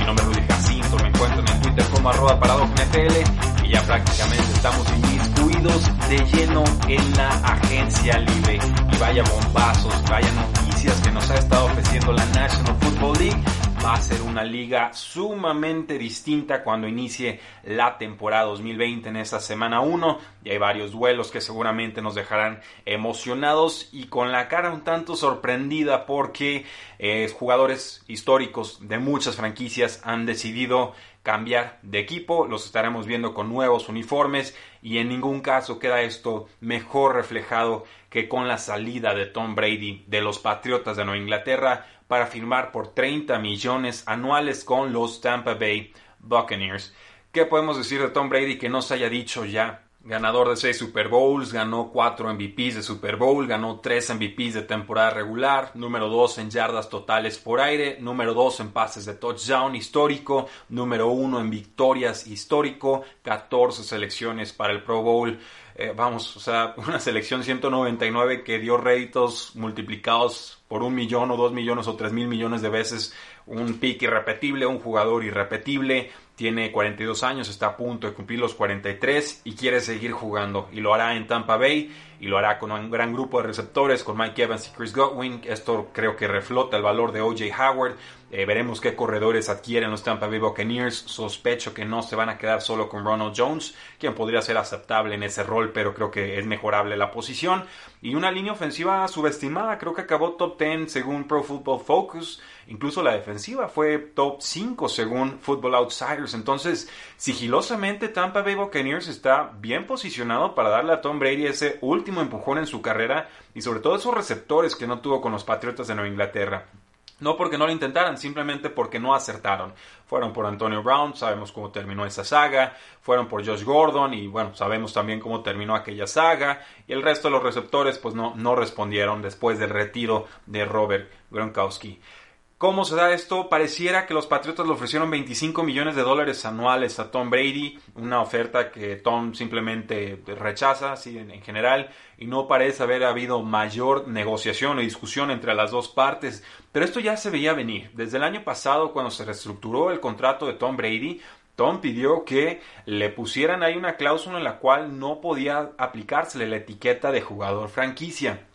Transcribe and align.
Mi 0.00 0.06
nombre 0.06 0.24
es 0.24 0.28
Rudy 0.30 0.46
Jacinto, 0.48 0.96
me 0.96 1.08
encuentro 1.08 1.40
en 1.40 1.60
Twitter 1.60 1.84
como 1.92 2.08
arroba 2.08 2.34
NFL 2.34 3.64
y 3.64 3.70
ya 3.70 3.82
prácticamente 3.82 4.52
estamos 4.54 4.86
inmiscuidos 4.96 5.90
de 6.08 6.18
lleno 6.24 6.64
en 6.88 7.16
la 7.16 7.28
agencia 7.28 8.18
libre. 8.18 8.58
Y 8.92 8.96
vaya 8.96 9.22
bombazos, 9.24 9.92
vaya 10.08 10.28
noticias 10.32 10.98
que 11.02 11.10
nos 11.10 11.30
ha 11.30 11.34
estado 11.34 11.66
ofreciendo 11.66 12.12
la 12.12 12.24
National 12.26 12.76
Football 12.80 13.18
League 13.18 13.42
va 13.84 13.94
a 13.94 14.02
ser 14.02 14.20
una 14.20 14.44
liga 14.44 14.92
sumamente 14.92 15.96
distinta 15.96 16.62
cuando 16.62 16.86
inicie 16.86 17.40
la 17.64 17.96
temporada 17.96 18.44
2020 18.44 19.08
en 19.08 19.16
esta 19.16 19.40
semana 19.40 19.80
1. 19.80 20.18
Y 20.44 20.50
hay 20.50 20.58
varios 20.58 20.92
duelos 20.92 21.30
que 21.30 21.40
seguramente 21.40 22.02
nos 22.02 22.14
dejarán 22.14 22.60
emocionados 22.84 23.88
y 23.92 24.06
con 24.08 24.32
la 24.32 24.48
cara 24.48 24.70
un 24.70 24.84
tanto 24.84 25.16
sorprendida 25.16 26.04
porque 26.04 26.66
eh, 26.98 27.32
jugadores 27.32 28.04
históricos 28.06 28.86
de 28.86 28.98
muchas 28.98 29.36
franquicias 29.36 30.02
han 30.04 30.26
decidido 30.26 30.92
cambiar 31.22 31.78
de 31.82 31.98
equipo, 31.98 32.46
los 32.46 32.64
estaremos 32.64 33.06
viendo 33.06 33.34
con 33.34 33.50
nuevos 33.50 33.88
uniformes 33.88 34.56
y 34.82 34.98
en 34.98 35.08
ningún 35.08 35.40
caso 35.42 35.78
queda 35.78 36.00
esto 36.00 36.48
mejor 36.60 37.14
reflejado 37.14 37.84
que 38.08 38.26
con 38.26 38.48
la 38.48 38.56
salida 38.56 39.14
de 39.14 39.26
Tom 39.26 39.54
Brady 39.54 40.04
de 40.06 40.22
los 40.22 40.38
Patriotas 40.38 40.96
de 40.96 41.04
Nueva 41.04 41.20
Inglaterra 41.20 41.86
para 42.10 42.26
firmar 42.26 42.72
por 42.72 42.92
30 42.92 43.38
millones 43.38 44.02
anuales 44.04 44.64
con 44.64 44.92
los 44.92 45.20
Tampa 45.20 45.54
Bay 45.54 45.92
Buccaneers. 46.18 46.92
¿Qué 47.30 47.46
podemos 47.46 47.78
decir 47.78 48.02
de 48.02 48.08
Tom 48.08 48.28
Brady 48.28 48.58
que 48.58 48.68
no 48.68 48.82
se 48.82 48.94
haya 48.94 49.08
dicho 49.08 49.44
ya? 49.44 49.84
Ganador 50.02 50.48
de 50.48 50.56
6 50.56 50.78
Super 50.78 51.08
Bowls, 51.08 51.52
ganó 51.52 51.90
4 51.92 52.32
MVPs 52.32 52.76
de 52.76 52.82
Super 52.82 53.16
Bowl, 53.16 53.46
ganó 53.46 53.80
3 53.80 54.14
MVPs 54.14 54.54
de 54.54 54.62
temporada 54.62 55.10
regular, 55.10 55.72
número 55.74 56.08
2 56.08 56.38
en 56.38 56.50
yardas 56.50 56.88
totales 56.88 57.36
por 57.36 57.60
aire, 57.60 57.98
número 58.00 58.32
2 58.32 58.60
en 58.60 58.70
pases 58.70 59.04
de 59.04 59.12
touchdown 59.12 59.76
histórico, 59.76 60.48
número 60.70 61.08
1 61.08 61.40
en 61.40 61.50
victorias 61.50 62.26
histórico, 62.26 63.02
14 63.22 63.84
selecciones 63.84 64.54
para 64.54 64.72
el 64.72 64.82
Pro 64.82 65.02
Bowl. 65.02 65.38
Eh, 65.74 65.92
vamos, 65.94 66.34
o 66.34 66.40
sea, 66.40 66.74
una 66.78 66.98
selección 66.98 67.44
199 67.44 68.42
que 68.42 68.58
dio 68.58 68.78
réditos 68.78 69.54
multiplicados 69.54 70.62
por 70.66 70.82
un 70.82 70.94
millón 70.94 71.30
o 71.30 71.36
dos 71.36 71.52
millones 71.52 71.86
o 71.88 71.96
tres 71.96 72.12
mil 72.12 72.26
millones 72.26 72.62
de 72.62 72.70
veces 72.70 73.14
un 73.46 73.74
pick 73.74 74.02
irrepetible, 74.02 74.66
un 74.66 74.78
jugador 74.78 75.24
irrepetible, 75.24 76.10
tiene 76.40 76.72
42 76.72 77.22
años, 77.22 77.50
está 77.50 77.66
a 77.66 77.76
punto 77.76 78.06
de 78.06 78.14
cumplir 78.14 78.38
los 78.38 78.54
43 78.54 79.42
y 79.44 79.54
quiere 79.56 79.82
seguir 79.82 80.12
jugando 80.12 80.70
y 80.72 80.80
lo 80.80 80.94
hará 80.94 81.14
en 81.14 81.26
Tampa 81.26 81.58
Bay 81.58 81.94
y 82.18 82.28
lo 82.28 82.38
hará 82.38 82.58
con 82.58 82.72
un 82.72 82.90
gran 82.90 83.12
grupo 83.12 83.42
de 83.42 83.48
receptores, 83.48 84.02
con 84.02 84.16
Mike 84.16 84.44
Evans 84.44 84.68
y 84.68 84.70
Chris 84.74 84.94
Godwin. 84.96 85.42
Esto 85.44 85.90
creo 85.92 86.16
que 86.16 86.26
reflota 86.26 86.78
el 86.78 86.82
valor 86.82 87.12
de 87.12 87.20
OJ 87.20 87.42
Howard. 87.60 87.96
Eh, 88.32 88.44
veremos 88.46 88.80
qué 88.80 88.94
corredores 88.94 89.48
adquieren 89.48 89.90
los 89.90 90.04
Tampa 90.04 90.28
Bay 90.28 90.38
Buccaneers. 90.38 90.94
Sospecho 90.94 91.74
que 91.74 91.84
no 91.84 92.02
se 92.02 92.14
van 92.14 92.28
a 92.28 92.38
quedar 92.38 92.60
solo 92.62 92.88
con 92.88 93.04
Ronald 93.04 93.34
Jones, 93.36 93.74
quien 93.98 94.14
podría 94.14 94.40
ser 94.40 94.56
aceptable 94.56 95.16
en 95.16 95.24
ese 95.24 95.42
rol, 95.42 95.72
pero 95.72 95.94
creo 95.94 96.10
que 96.10 96.38
es 96.38 96.46
mejorable 96.46 96.96
la 96.96 97.10
posición. 97.10 97.64
Y 98.02 98.14
una 98.14 98.30
línea 98.30 98.52
ofensiva 98.52 99.06
subestimada, 99.08 99.78
creo 99.78 99.94
que 99.94 100.02
acabó 100.02 100.32
top 100.34 100.58
10 100.58 100.90
según 100.92 101.26
Pro 101.26 101.42
Football 101.42 101.80
Focus. 101.80 102.40
Incluso 102.68 103.02
la 103.02 103.14
defensiva 103.14 103.68
fue 103.68 103.98
top 103.98 104.40
5 104.40 104.88
según 104.88 105.40
Football 105.40 105.74
Outsiders. 105.74 106.34
Entonces, 106.34 106.88
sigilosamente 107.16 108.08
Tampa 108.08 108.42
Bay 108.42 108.54
Buccaneers 108.54 109.08
está 109.08 109.50
bien 109.58 109.86
posicionado 109.86 110.54
para 110.54 110.70
darle 110.70 110.92
a 110.92 111.00
Tom 111.00 111.18
Brady 111.18 111.46
ese 111.46 111.78
último 111.80 112.20
empujón 112.20 112.58
en 112.58 112.66
su 112.66 112.80
carrera 112.80 113.28
y 113.54 113.62
sobre 113.62 113.80
todo 113.80 113.96
esos 113.96 114.14
receptores 114.14 114.76
que 114.76 114.86
no 114.86 115.00
tuvo 115.00 115.20
con 115.20 115.32
los 115.32 115.42
Patriotas 115.42 115.88
de 115.88 115.96
Nueva 115.96 116.08
Inglaterra. 116.08 116.68
No 117.20 117.36
porque 117.36 117.58
no 117.58 117.66
lo 117.66 117.72
intentaran, 117.72 118.18
simplemente 118.18 118.70
porque 118.70 118.98
no 118.98 119.14
acertaron. 119.14 119.74
Fueron 120.06 120.32
por 120.32 120.46
Antonio 120.46 120.82
Brown, 120.82 121.14
sabemos 121.14 121.52
cómo 121.52 121.70
terminó 121.70 122.04
esa 122.04 122.24
saga. 122.24 122.76
Fueron 123.02 123.28
por 123.28 123.46
Josh 123.46 123.62
Gordon 123.62 124.14
y 124.14 124.26
bueno, 124.26 124.54
sabemos 124.54 124.92
también 124.92 125.20
cómo 125.20 125.42
terminó 125.42 125.74
aquella 125.74 126.06
saga. 126.06 126.64
Y 126.86 126.92
el 126.92 127.02
resto 127.02 127.28
de 127.28 127.32
los 127.32 127.42
receptores 127.42 127.98
pues 127.98 128.14
no, 128.14 128.34
no 128.36 128.56
respondieron 128.56 129.22
después 129.22 129.58
del 129.58 129.70
retiro 129.70 130.26
de 130.46 130.64
Robert 130.64 131.10
Gronkowski. 131.30 132.00
¿Cómo 132.60 132.84
se 132.84 132.94
da 132.94 133.14
esto? 133.14 133.48
Pareciera 133.48 134.04
que 134.04 134.12
los 134.12 134.26
Patriotas 134.26 134.66
le 134.66 134.72
ofrecieron 134.72 135.10
25 135.10 135.62
millones 135.62 135.96
de 135.96 136.02
dólares 136.02 136.44
anuales 136.44 136.98
a 136.98 137.10
Tom 137.10 137.30
Brady, 137.30 137.78
una 137.94 138.20
oferta 138.20 138.70
que 138.70 138.96
Tom 138.96 139.32
simplemente 139.32 140.22
rechaza, 140.26 140.92
así 140.92 141.16
en, 141.16 141.40
general, 141.40 141.88
y 142.18 142.26
no 142.26 142.46
parece 142.46 142.82
haber 142.82 143.04
habido 143.04 143.40
mayor 143.40 144.08
negociación 144.08 144.76
o 144.76 144.82
discusión 144.82 145.30
entre 145.30 145.54
las 145.54 145.70
dos 145.70 145.88
partes. 145.88 146.44
Pero 146.70 146.84
esto 146.84 147.00
ya 147.00 147.16
se 147.16 147.30
veía 147.30 147.54
venir. 147.54 147.92
Desde 147.94 148.18
el 148.18 148.24
año 148.24 148.44
pasado, 148.44 148.92
cuando 148.92 149.10
se 149.10 149.24
reestructuró 149.24 149.90
el 149.90 150.00
contrato 150.00 150.46
de 150.46 150.52
Tom 150.52 150.76
Brady, 150.76 151.18
Tom 151.56 151.80
pidió 151.80 152.26
que 152.26 152.60
le 152.84 153.08
pusieran 153.08 153.62
ahí 153.62 153.78
una 153.78 153.96
cláusula 153.96 154.36
en 154.36 154.44
la 154.44 154.58
cual 154.58 154.98
no 154.98 155.22
podía 155.22 155.70
aplicársele 155.78 156.46
la 156.46 156.56
etiqueta 156.56 157.10
de 157.10 157.22
jugador 157.22 157.70
franquicia. 157.70 158.49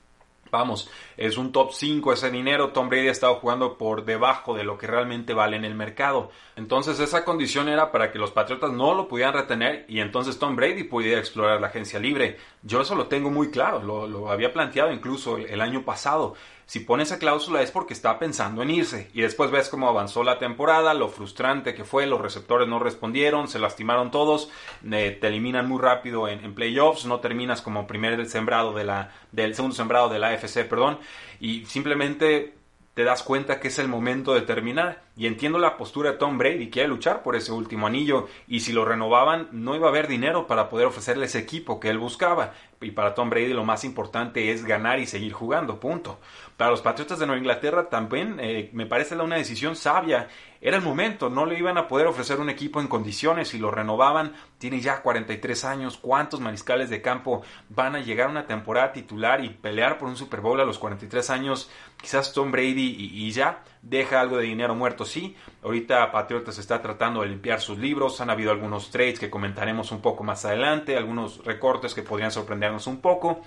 Vamos, 0.56 0.90
es 1.18 1.38
un 1.38 1.52
top 1.52 1.72
5 1.74 2.14
ese 2.14 2.32
dinero. 2.32 2.70
Tom 2.70 2.88
Brady 2.88 3.10
ha 3.10 3.12
estado 3.12 3.36
jugando 3.36 3.78
por 3.78 4.06
debajo 4.06 4.56
de 4.56 4.64
lo 4.64 4.78
que 4.78 4.88
realmente 4.88 5.34
vale 5.34 5.58
en 5.58 5.66
el 5.66 5.76
mercado. 5.76 6.32
Entonces 6.56 7.00
esa 7.00 7.26
condición 7.26 7.68
era 7.68 7.92
para 7.92 8.12
que 8.12 8.20
los 8.20 8.32
Patriotas 8.32 8.72
no 8.72 8.94
lo 8.94 9.08
pudieran 9.10 9.34
retener 9.34 9.86
y 9.90 10.00
entonces 10.00 10.40
Tom 10.40 10.56
Brady 10.56 10.86
pudiera 10.86 11.20
explorar 11.20 11.60
la 11.60 11.68
agencia 11.68 12.00
libre. 12.00 12.38
Yo 12.64 12.82
eso 12.82 12.96
lo 12.96 13.08
tengo 13.08 13.30
muy 13.30 13.52
claro, 13.52 13.84
lo, 13.84 14.32
había 14.32 14.54
planteado 14.54 14.92
incluso 14.92 15.38
el 15.38 15.62
año 15.62 15.84
pasado 15.84 16.36
si 16.66 16.80
pone 16.80 17.03
esa 17.03 17.20
cláusula 17.20 17.62
es 17.62 17.72
porque 17.72 17.94
está 17.94 18.18
pensando 18.18 18.64
en 18.64 18.72
irse. 18.72 19.09
Y 19.14 19.22
después 19.22 19.52
ves 19.52 19.70
cómo 19.70 19.88
avanzó 19.88 20.24
la 20.24 20.40
temporada, 20.40 20.94
lo 20.94 21.09
frustrante 21.09 21.76
que 21.76 21.84
fue, 21.84 22.08
los 22.08 22.22
receptores 22.22 22.68
no 22.68 22.80
respondieron, 22.80 23.48
se 23.48 23.59
lastimaron 23.59 24.09
todos, 24.09 24.50
eh, 24.92 25.18
te 25.20 25.28
eliminan 25.28 25.68
muy 25.68 25.80
rápido 25.80 26.28
en, 26.28 26.56
playoffs, 26.56 27.06
no 27.06 27.20
terminas 27.20 27.62
como 27.62 27.86
primer 27.86 28.25
sembrado 28.28 28.74
de 28.74 28.84
la, 28.84 29.12
del 29.31 29.54
segundo 29.54 29.75
sembrado 29.75 30.09
de 30.09 30.20
la 30.20 30.30
AFC, 30.30 30.68
perdón, 30.68 31.00
y 31.40 31.66
simplemente 31.66 32.56
te 32.96 33.04
das 33.04 33.24
cuenta 33.24 33.59
que 33.59 33.68
es 33.68 33.78
el 33.78 33.90
momento 33.90 34.34
de 34.34 34.42
terminar. 34.42 35.04
Y 35.18 35.28
entiendo 35.28 35.59
la 35.59 35.75
postura 35.75 36.14
de 36.14 36.18
Tom 36.18 36.38
Brady, 36.38 36.70
quiere 36.70 36.88
luchar 36.88 37.24
por 37.24 37.36
ese 37.36 37.52
último 37.52 37.88
anillo. 37.88 38.30
Y 38.48 38.62
si 38.62 38.72
lo 38.72 38.86
renovaban, 38.86 39.50
no 39.51 39.75
iba 39.75 39.88
a 39.88 39.89
haber 39.89 40.07
dinero 40.07 40.48
para 40.48 40.69
poder 40.69 40.88
ofrecerle 40.88 41.25
ese 41.25 41.39
equipo 41.39 41.81
que 41.81 41.89
él 41.89 41.98
buscaba. 41.98 42.54
Y 42.81 42.92
para 42.92 43.13
Tom 43.13 43.30
Brady 43.30 43.54
lo 43.54 43.63
más 43.63 43.83
importante 43.83 44.51
es 44.51 44.66
ganar 44.66 45.00
y 45.00 45.06
seguir 45.06 45.33
jugando, 45.33 45.80
punto. 45.80 46.19
Para 46.57 46.72
los 46.72 46.81
Patriotas 46.81 47.19
de 47.19 47.25
Nueva 47.25 47.39
Inglaterra 47.39 47.89
también 47.89 48.38
eh, 48.39 48.69
me 48.74 48.86
parece 48.86 49.16
una 49.16 49.38
decisión 49.38 49.75
sabia. 49.75 50.27
Era 50.62 50.77
el 50.77 50.83
momento, 50.83 51.30
no 51.30 51.45
le 51.45 51.57
iban 51.57 51.77
a 51.77 51.88
poder 51.88 52.07
ofrecer 52.07 52.39
un 52.39 52.50
equipo 52.50 52.81
en 52.81 52.88
condiciones 52.88 53.50
si 53.50 53.60
lo 53.60 53.72
renovaban. 53.72 54.33
Tiene 54.57 54.81
ya 54.81 55.01
43 55.01 55.66
años. 55.66 55.98
¿Cuántos 55.98 56.39
mariscales 56.39 56.89
de 56.89 57.01
campo 57.01 57.44
van 57.69 57.95
a 57.95 58.00
llegar 58.00 58.27
a 58.27 58.31
una 58.31 58.48
temporada 58.48 58.92
titular 58.92 59.44
y 59.44 59.50
pelear 59.50 59.98
por 59.98 60.07
un 60.07 60.18
Super 60.18 60.42
Bowl 60.42 60.60
a 60.60 60.66
los 60.66 60.80
43 60.80 61.30
años? 61.30 61.69
Quizás 61.98 62.33
Tom 62.33 62.51
Brady 62.51 62.95
y, 62.98 63.25
y 63.25 63.31
ya 63.31 63.63
deja 63.86 64.20
algo 64.20 64.38
de 64.38 64.44
dinero 64.44 64.76
muerto, 64.76 65.06
sí. 65.06 65.36
Ahorita 65.64 66.12
Patriotas 66.12 66.58
está 66.58 66.82
tratando 66.82 67.22
de 67.22 67.28
limpiar 67.28 67.62
sus 67.62 67.78
libros. 67.78 68.20
Han 68.20 68.30
habido 68.30 68.52
algunos 68.52 68.90
trades 68.90 69.20
que 69.20 69.30
comentaremos 69.30 69.92
un 69.92 70.02
poco 70.02 70.24
más 70.24 70.44
adelante, 70.44 70.98
algunos 70.98 71.46
recortes 71.46 71.94
que 71.94 72.02
podrían 72.02 72.32
sorprendernos 72.32 72.88
un 72.88 73.00
poco. 73.00 73.42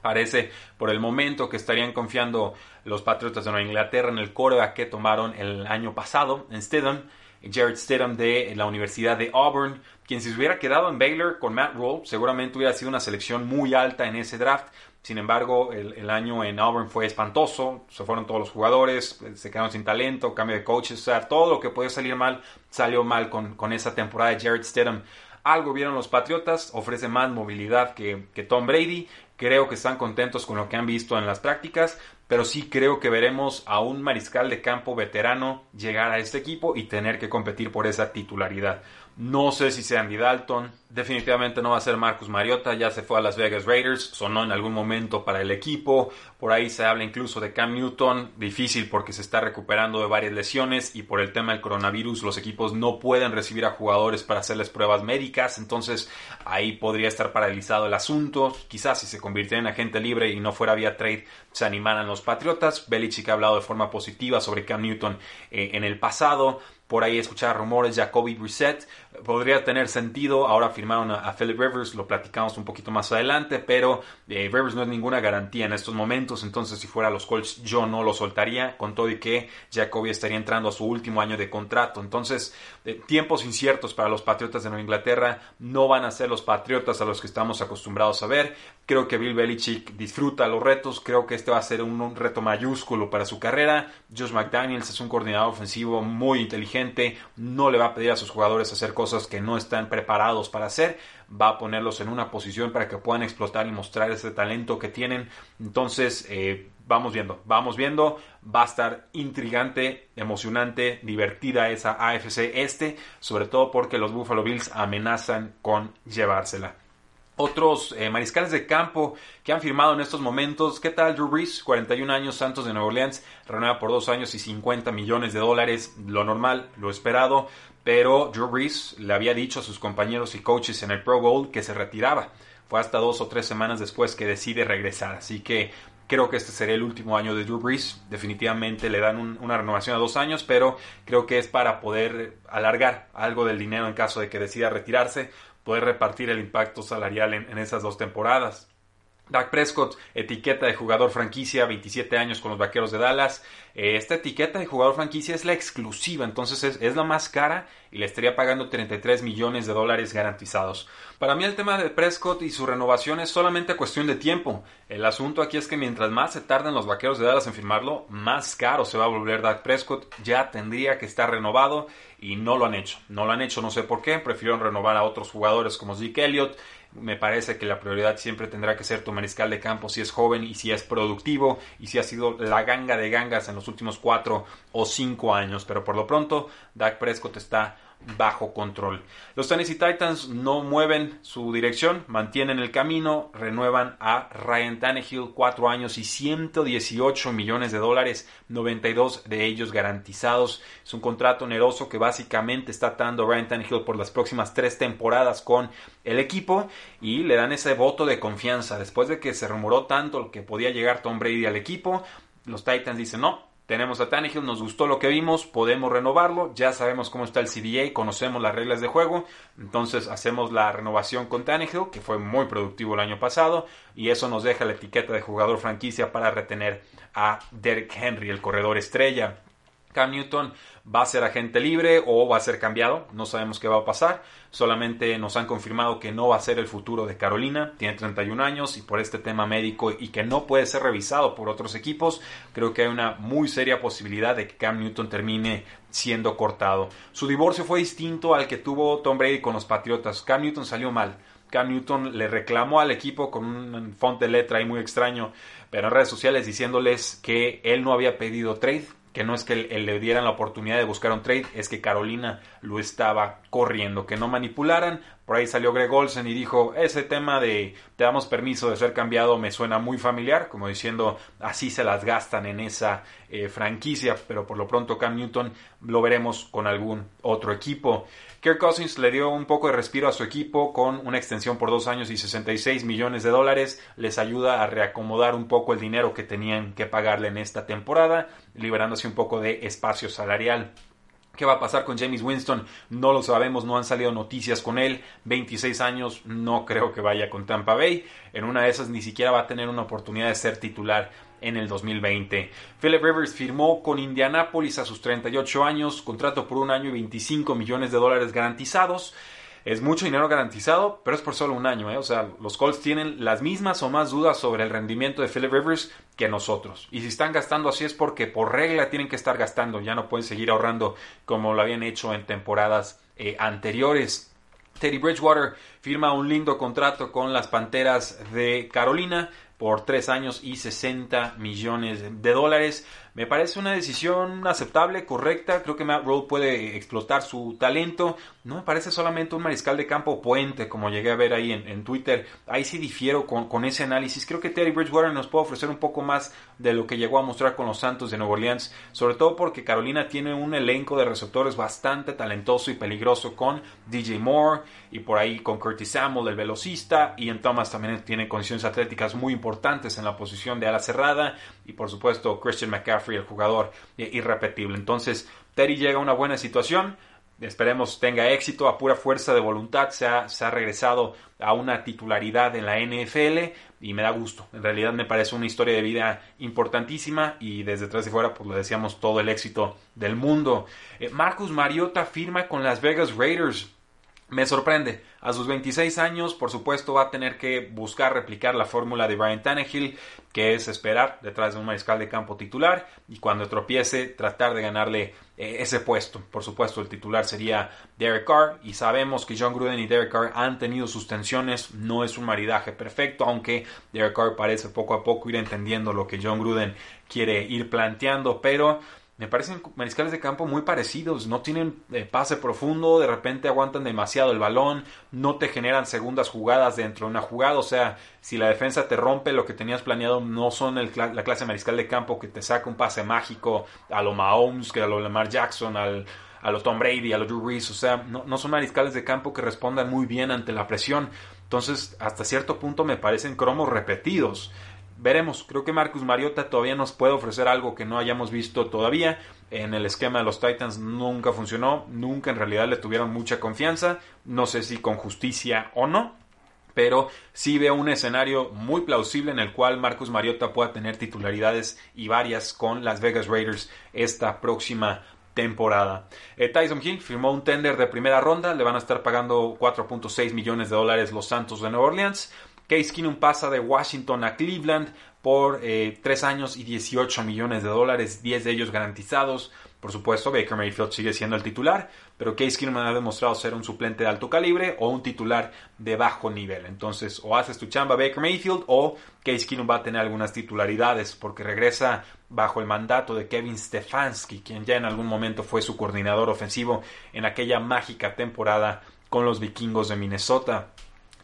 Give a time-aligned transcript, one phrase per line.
[0.00, 4.74] Parece por el momento que estarían confiando los Patriotas de Nueva Inglaterra en el coreback
[4.74, 7.02] que tomaron el año pasado, en Stidham.
[7.52, 11.54] Jared Stidham de la Universidad de Auburn, quien si se hubiera quedado en Baylor con
[11.54, 14.72] Matt Rule, seguramente hubiera sido una selección muy alta en ese draft.
[15.02, 19.72] Sin embargo, el, año en Auburn fue espantoso, se fueron todos los jugadores, se quedaron
[19.72, 22.40] sin talento, cambio de coaches, o sea, todo lo que podía salir mal
[22.70, 25.02] salió mal con, esa temporada de Jared Stidham.
[25.42, 29.08] Algo vieron los Patriotas, ofrece más movilidad que Tom Brady,
[29.42, 31.98] creo que están contentos con lo que han visto en las prácticas,
[32.28, 36.76] pero sí creo que veremos a un mariscal de campo veterano llegar a este equipo
[36.76, 38.84] y tener que competir por esa titularidad.
[39.16, 40.72] No sé si sea Andy Dalton.
[40.88, 42.72] Definitivamente no va a ser Marcus Mariota.
[42.74, 44.02] Ya se fue a Las Vegas Raiders.
[44.02, 46.10] Sonó en algún momento para el equipo.
[46.38, 48.32] Por ahí se habla incluso de Cam Newton.
[48.36, 50.96] Difícil porque se está recuperando de varias lesiones.
[50.96, 54.70] Y por el tema del coronavirus, los equipos no pueden recibir a jugadores para hacerles
[54.70, 55.58] pruebas médicas.
[55.58, 56.10] Entonces
[56.46, 58.56] ahí podría estar paralizado el asunto.
[58.68, 62.22] Quizás si se convirtiera en agente libre y no fuera vía trade, se animaran los
[62.22, 62.88] Patriotas.
[62.88, 65.18] Belichick ha hablado de forma positiva sobre Cam Newton
[65.50, 66.60] eh, en el pasado
[66.92, 68.86] por ahí escuchar rumores, Jacoby Brissett
[69.24, 74.02] podría tener sentido, ahora firmaron a, Philip Rivers, lo platicamos un poquito más adelante, pero
[74.28, 77.86] eh, Rivers no es ninguna garantía en estos momentos, entonces si fuera los Colts yo
[77.86, 81.50] no lo soltaría, con todo y que Jacoby estaría entrando a su último año de
[81.50, 82.54] contrato, entonces
[82.84, 87.00] eh, tiempos inciertos para los Patriotas de Nueva Inglaterra, no van a ser los Patriotas
[87.00, 88.56] a los que estamos acostumbrados a ver,
[88.86, 92.16] creo que Bill Belichick disfruta los retos, creo que este va a ser un, un
[92.16, 97.78] reto mayúsculo para su carrera, Josh McDaniels es un coordinador ofensivo muy inteligente, no le
[97.78, 100.98] va a pedir a sus jugadores hacer cosas que no están preparados para hacer,
[101.30, 104.88] va a ponerlos en una posición para que puedan explotar y mostrar ese talento que
[104.88, 105.28] tienen.
[105.60, 112.96] Entonces, eh, vamos viendo, vamos viendo, va a estar intrigante, emocionante, divertida esa AFC este,
[113.20, 116.76] sobre todo porque los Buffalo Bills amenazan con llevársela
[117.36, 120.78] otros eh, mariscales de campo que han firmado en estos momentos.
[120.80, 121.62] ¿Qué tal Drew Brees?
[121.64, 125.94] 41 años, Santos de Nueva Orleans, renueva por dos años y 50 millones de dólares,
[126.06, 127.48] lo normal, lo esperado.
[127.84, 131.50] Pero Drew Brees le había dicho a sus compañeros y coaches en el Pro Bowl
[131.50, 132.28] que se retiraba.
[132.68, 135.16] Fue hasta dos o tres semanas después que decide regresar.
[135.16, 135.72] Así que
[136.06, 138.02] creo que este sería el último año de Drew Brees.
[138.08, 143.08] Definitivamente le dan una renovación a dos años, pero creo que es para poder alargar
[143.14, 145.30] algo del dinero en caso de que decida retirarse
[145.64, 148.68] poder repartir el impacto salarial en, esas dos temporadas.
[149.28, 153.42] Dak Prescott, etiqueta de jugador franquicia, 27 años con los Vaqueros de Dallas.
[153.74, 157.98] Eh, esta etiqueta de jugador franquicia es la exclusiva, entonces es, la más cara y
[157.98, 160.88] le estaría pagando 33 millones de dólares garantizados.
[161.18, 164.64] Para mí el tema de Prescott y su renovación es solamente cuestión de tiempo.
[164.88, 168.04] El asunto aquí es que mientras más se tarden los Vaqueros de Dallas en firmarlo,
[168.10, 170.14] más caro se va a volver Dak Prescott.
[170.22, 171.86] Ya tendría que estar renovado
[172.18, 172.98] y no lo han hecho.
[173.08, 174.18] No lo han hecho, no sé por qué.
[174.18, 176.58] Prefirieron renovar a otros jugadores como Zeke Elliott
[176.94, 180.10] me parece que la prioridad siempre tendrá que ser tu mariscal de campo si es
[180.10, 183.68] joven y si es productivo y si ha sido la ganga de gangas en los
[183.68, 185.64] últimos cuatro o cinco años.
[185.64, 187.78] Pero por lo pronto, Dak Prescott está
[188.16, 189.02] bajo control.
[189.34, 195.68] Los Tennessee Titans no mueven su dirección, mantienen el camino, renuevan a Ryan Tannehill cuatro
[195.68, 200.62] años y 118 millones de dólares, 92 de ellos garantizados.
[200.84, 205.42] Es un contrato oneroso que básicamente está dando Ryan Tannehill por las próximas tres temporadas
[205.42, 205.70] con
[206.04, 206.68] el equipo
[207.00, 208.78] y le dan ese voto de confianza.
[208.78, 212.02] Después de que se rumoró tanto que podía llegar Tom Brady al equipo,
[212.44, 216.74] los Titans dicen no, tenemos a Tannehill, nos gustó lo que vimos, podemos renovarlo, ya
[216.74, 219.24] sabemos cómo está el CDA, conocemos las reglas de juego,
[219.58, 223.64] entonces hacemos la renovación con Tannehill, que fue muy productivo el año pasado,
[223.94, 226.82] y eso nos deja la etiqueta de jugador franquicia para retener
[227.14, 229.38] a Derek Henry, el corredor estrella.
[229.92, 230.52] Cam Newton
[230.92, 233.84] va a ser agente libre o va a ser cambiado, no sabemos qué va a
[233.84, 237.96] pasar, solamente nos han confirmado que no va a ser el futuro de Carolina, tiene
[237.96, 241.74] 31 años y por este tema médico y que no puede ser revisado por otros
[241.74, 242.20] equipos,
[242.52, 246.88] creo que hay una muy seria posibilidad de que Cam Newton termine siendo cortado.
[247.12, 250.90] Su divorcio fue distinto al que tuvo Tom Brady con los Patriotas, Cam Newton salió
[250.90, 251.16] mal.
[251.52, 255.32] Cam Newton le reclamó al equipo con un font de letra ahí muy extraño,
[255.70, 259.56] pero en redes sociales diciéndoles que él no había pedido trade, que no es que
[259.56, 264.16] le dieran la oportunidad de buscar un trade, es que Carolina lo estaba corriendo, que
[264.16, 265.00] no manipularan.
[265.26, 268.92] Por ahí salió Greg Olsen y dijo, ese tema de te damos permiso de ser
[268.92, 274.16] cambiado me suena muy familiar, como diciendo, así se las gastan en esa eh, franquicia,
[274.26, 275.52] pero por lo pronto Cam Newton
[275.82, 278.06] lo veremos con algún otro equipo.
[278.42, 281.70] Kirk Cousins le dio un poco de respiro a su equipo con una extensión por
[281.70, 283.80] dos años y 66 millones de dólares.
[283.94, 288.30] Les ayuda a reacomodar un poco el dinero que tenían que pagarle en esta temporada,
[288.54, 290.72] liberándose un poco de espacio salarial.
[291.36, 292.66] ¿Qué va a pasar con James Winston?
[292.90, 295.04] No lo sabemos, no han salido noticias con él.
[295.24, 298.04] 26 años, no creo que vaya con Tampa Bay.
[298.32, 301.56] En una de esas ni siquiera va a tener una oportunidad de ser titular en
[301.56, 302.50] el 2020.
[302.80, 307.54] Philip Rivers firmó con Indianapolis a sus 38 años, contrato por un año y 25
[307.54, 309.14] millones de dólares garantizados.
[309.64, 311.90] Es mucho dinero garantizado, pero es por solo un año.
[311.90, 311.96] ¿eh?
[311.96, 315.52] O sea, los Colts tienen las mismas o más dudas sobre el rendimiento de Philip
[315.52, 316.88] Rivers que nosotros.
[316.90, 319.80] Y si están gastando así es porque por regla tienen que estar gastando.
[319.80, 324.32] Ya no pueden seguir ahorrando como lo habían hecho en temporadas eh, anteriores.
[324.80, 329.30] Teddy Bridgewater firma un lindo contrato con las Panteras de Carolina
[329.62, 332.84] por tres años y 60 millones de dólares.
[333.14, 335.62] Me parece una decisión aceptable, correcta.
[335.62, 338.16] Creo que Matt Rowe puede explotar su talento.
[338.42, 341.84] No me parece solamente un mariscal de campo puente, como llegué a ver ahí en,
[341.84, 342.26] Twitter.
[342.46, 344.24] Ahí sí difiero con, con, ese análisis.
[344.24, 347.22] Creo que Teddy Bridgewater nos puede ofrecer un poco más de lo que llegó a
[347.22, 348.74] mostrar con los Santos de Nueva Orleans.
[348.92, 354.20] Sobre todo porque Carolina tiene un elenco de receptores bastante talentoso y peligroso con DJ
[354.20, 357.14] Moore y por ahí con Curtis Samuel, el velocista.
[357.18, 361.36] Ian Thomas también tiene condiciones atléticas muy importantes en la posición de ala cerrada.
[361.66, 364.76] Y por supuesto Christian McCaffrey el jugador irrepetible.
[364.76, 366.96] Entonces, Terry llega a una buena situación.
[367.40, 369.90] Esperemos tenga éxito a pura fuerza de voluntad.
[369.90, 374.46] Se ha, regresado a una titularidad en la NFL y me da gusto.
[374.52, 378.48] En realidad me parece una historia de vida importantísima y desde atrás de fuera pues
[378.48, 380.66] le decíamos todo el éxito del mundo.
[381.00, 383.72] Eh, Marcus Mariota firma con las Vegas Raiders
[384.32, 385.02] me sorprende.
[385.20, 389.14] A sus 26 años, por supuesto, va a tener que buscar replicar la fórmula de
[389.14, 389.98] Brian Tannehill,
[390.32, 394.62] que es esperar detrás de un mariscal de campo titular y cuando tropiece tratar de
[394.62, 396.22] ganarle eh, ese puesto.
[396.30, 400.32] Por supuesto, el titular sería Derek Carr y sabemos que John Gruden y Derek Carr
[400.34, 401.74] han tenido sus tensiones.
[401.74, 406.06] No es un maridaje perfecto, aunque Derek Carr parece poco a poco ir entendiendo lo
[406.06, 406.74] que John Gruden
[407.06, 408.80] quiere ir planteando, pero
[409.22, 411.28] me parecen mariscales de campo muy parecidos.
[411.28, 416.28] No tienen eh, pase profundo, de repente aguantan demasiado el balón, no te generan segundas
[416.28, 417.56] jugadas dentro de una jugada.
[417.56, 421.46] O sea, si la defensa te rompe lo que tenías planeado, no son la clase
[421.46, 424.98] mariscal de campo que te saca un pase mágico a lo Mahomes, que a lo
[424.98, 426.04] Lamar Jackson, al,
[426.40, 427.70] a lo Tom Brady, a lo Drew Reese.
[427.70, 431.10] O sea, no, no son mariscales de campo que respondan muy bien ante la presión.
[431.44, 434.50] Entonces, hasta cierto punto me parecen cromos repetidos
[435.02, 435.44] veremos.
[435.46, 439.18] Creo que Marcus Mariota todavía nos puede ofrecer algo que no hayamos visto todavía.
[439.50, 443.98] En el esquema de los Titans nunca funcionó, nunca en realidad le tuvieron mucha confianza.
[444.24, 446.14] No sé si con justicia o no,
[446.72, 451.78] pero sí veo un escenario muy plausible en el cual Marcus Mariota pueda tener titularidades
[451.94, 455.04] y varias con las Vegas Raiders esta próxima
[455.34, 456.08] temporada.
[456.36, 460.32] Eh, Tyson Hill firmó un tender de primera ronda, le van a estar pagando 4.6
[460.32, 462.32] millones de dólares los Santos de Nueva Orleans.
[462.72, 467.68] Case Keenum pasa de Washington a Cleveland por eh, 3 años y 18 millones de
[467.68, 469.52] dólares, 10 de ellos garantizados.
[469.78, 473.62] Por supuesto, Baker Mayfield sigue siendo el titular, pero Case Keenum ha demostrado ser un
[473.62, 476.64] suplente de alto calibre o un titular de bajo nivel.
[476.64, 481.14] Entonces, o haces tu chamba Baker Mayfield o Case Keenum va a tener algunas titularidades
[481.14, 485.76] porque regresa bajo el mandato de Kevin Stefanski, quien ya en algún momento fue su
[485.76, 486.80] coordinador ofensivo
[487.12, 490.71] en aquella mágica temporada con los vikingos de Minnesota.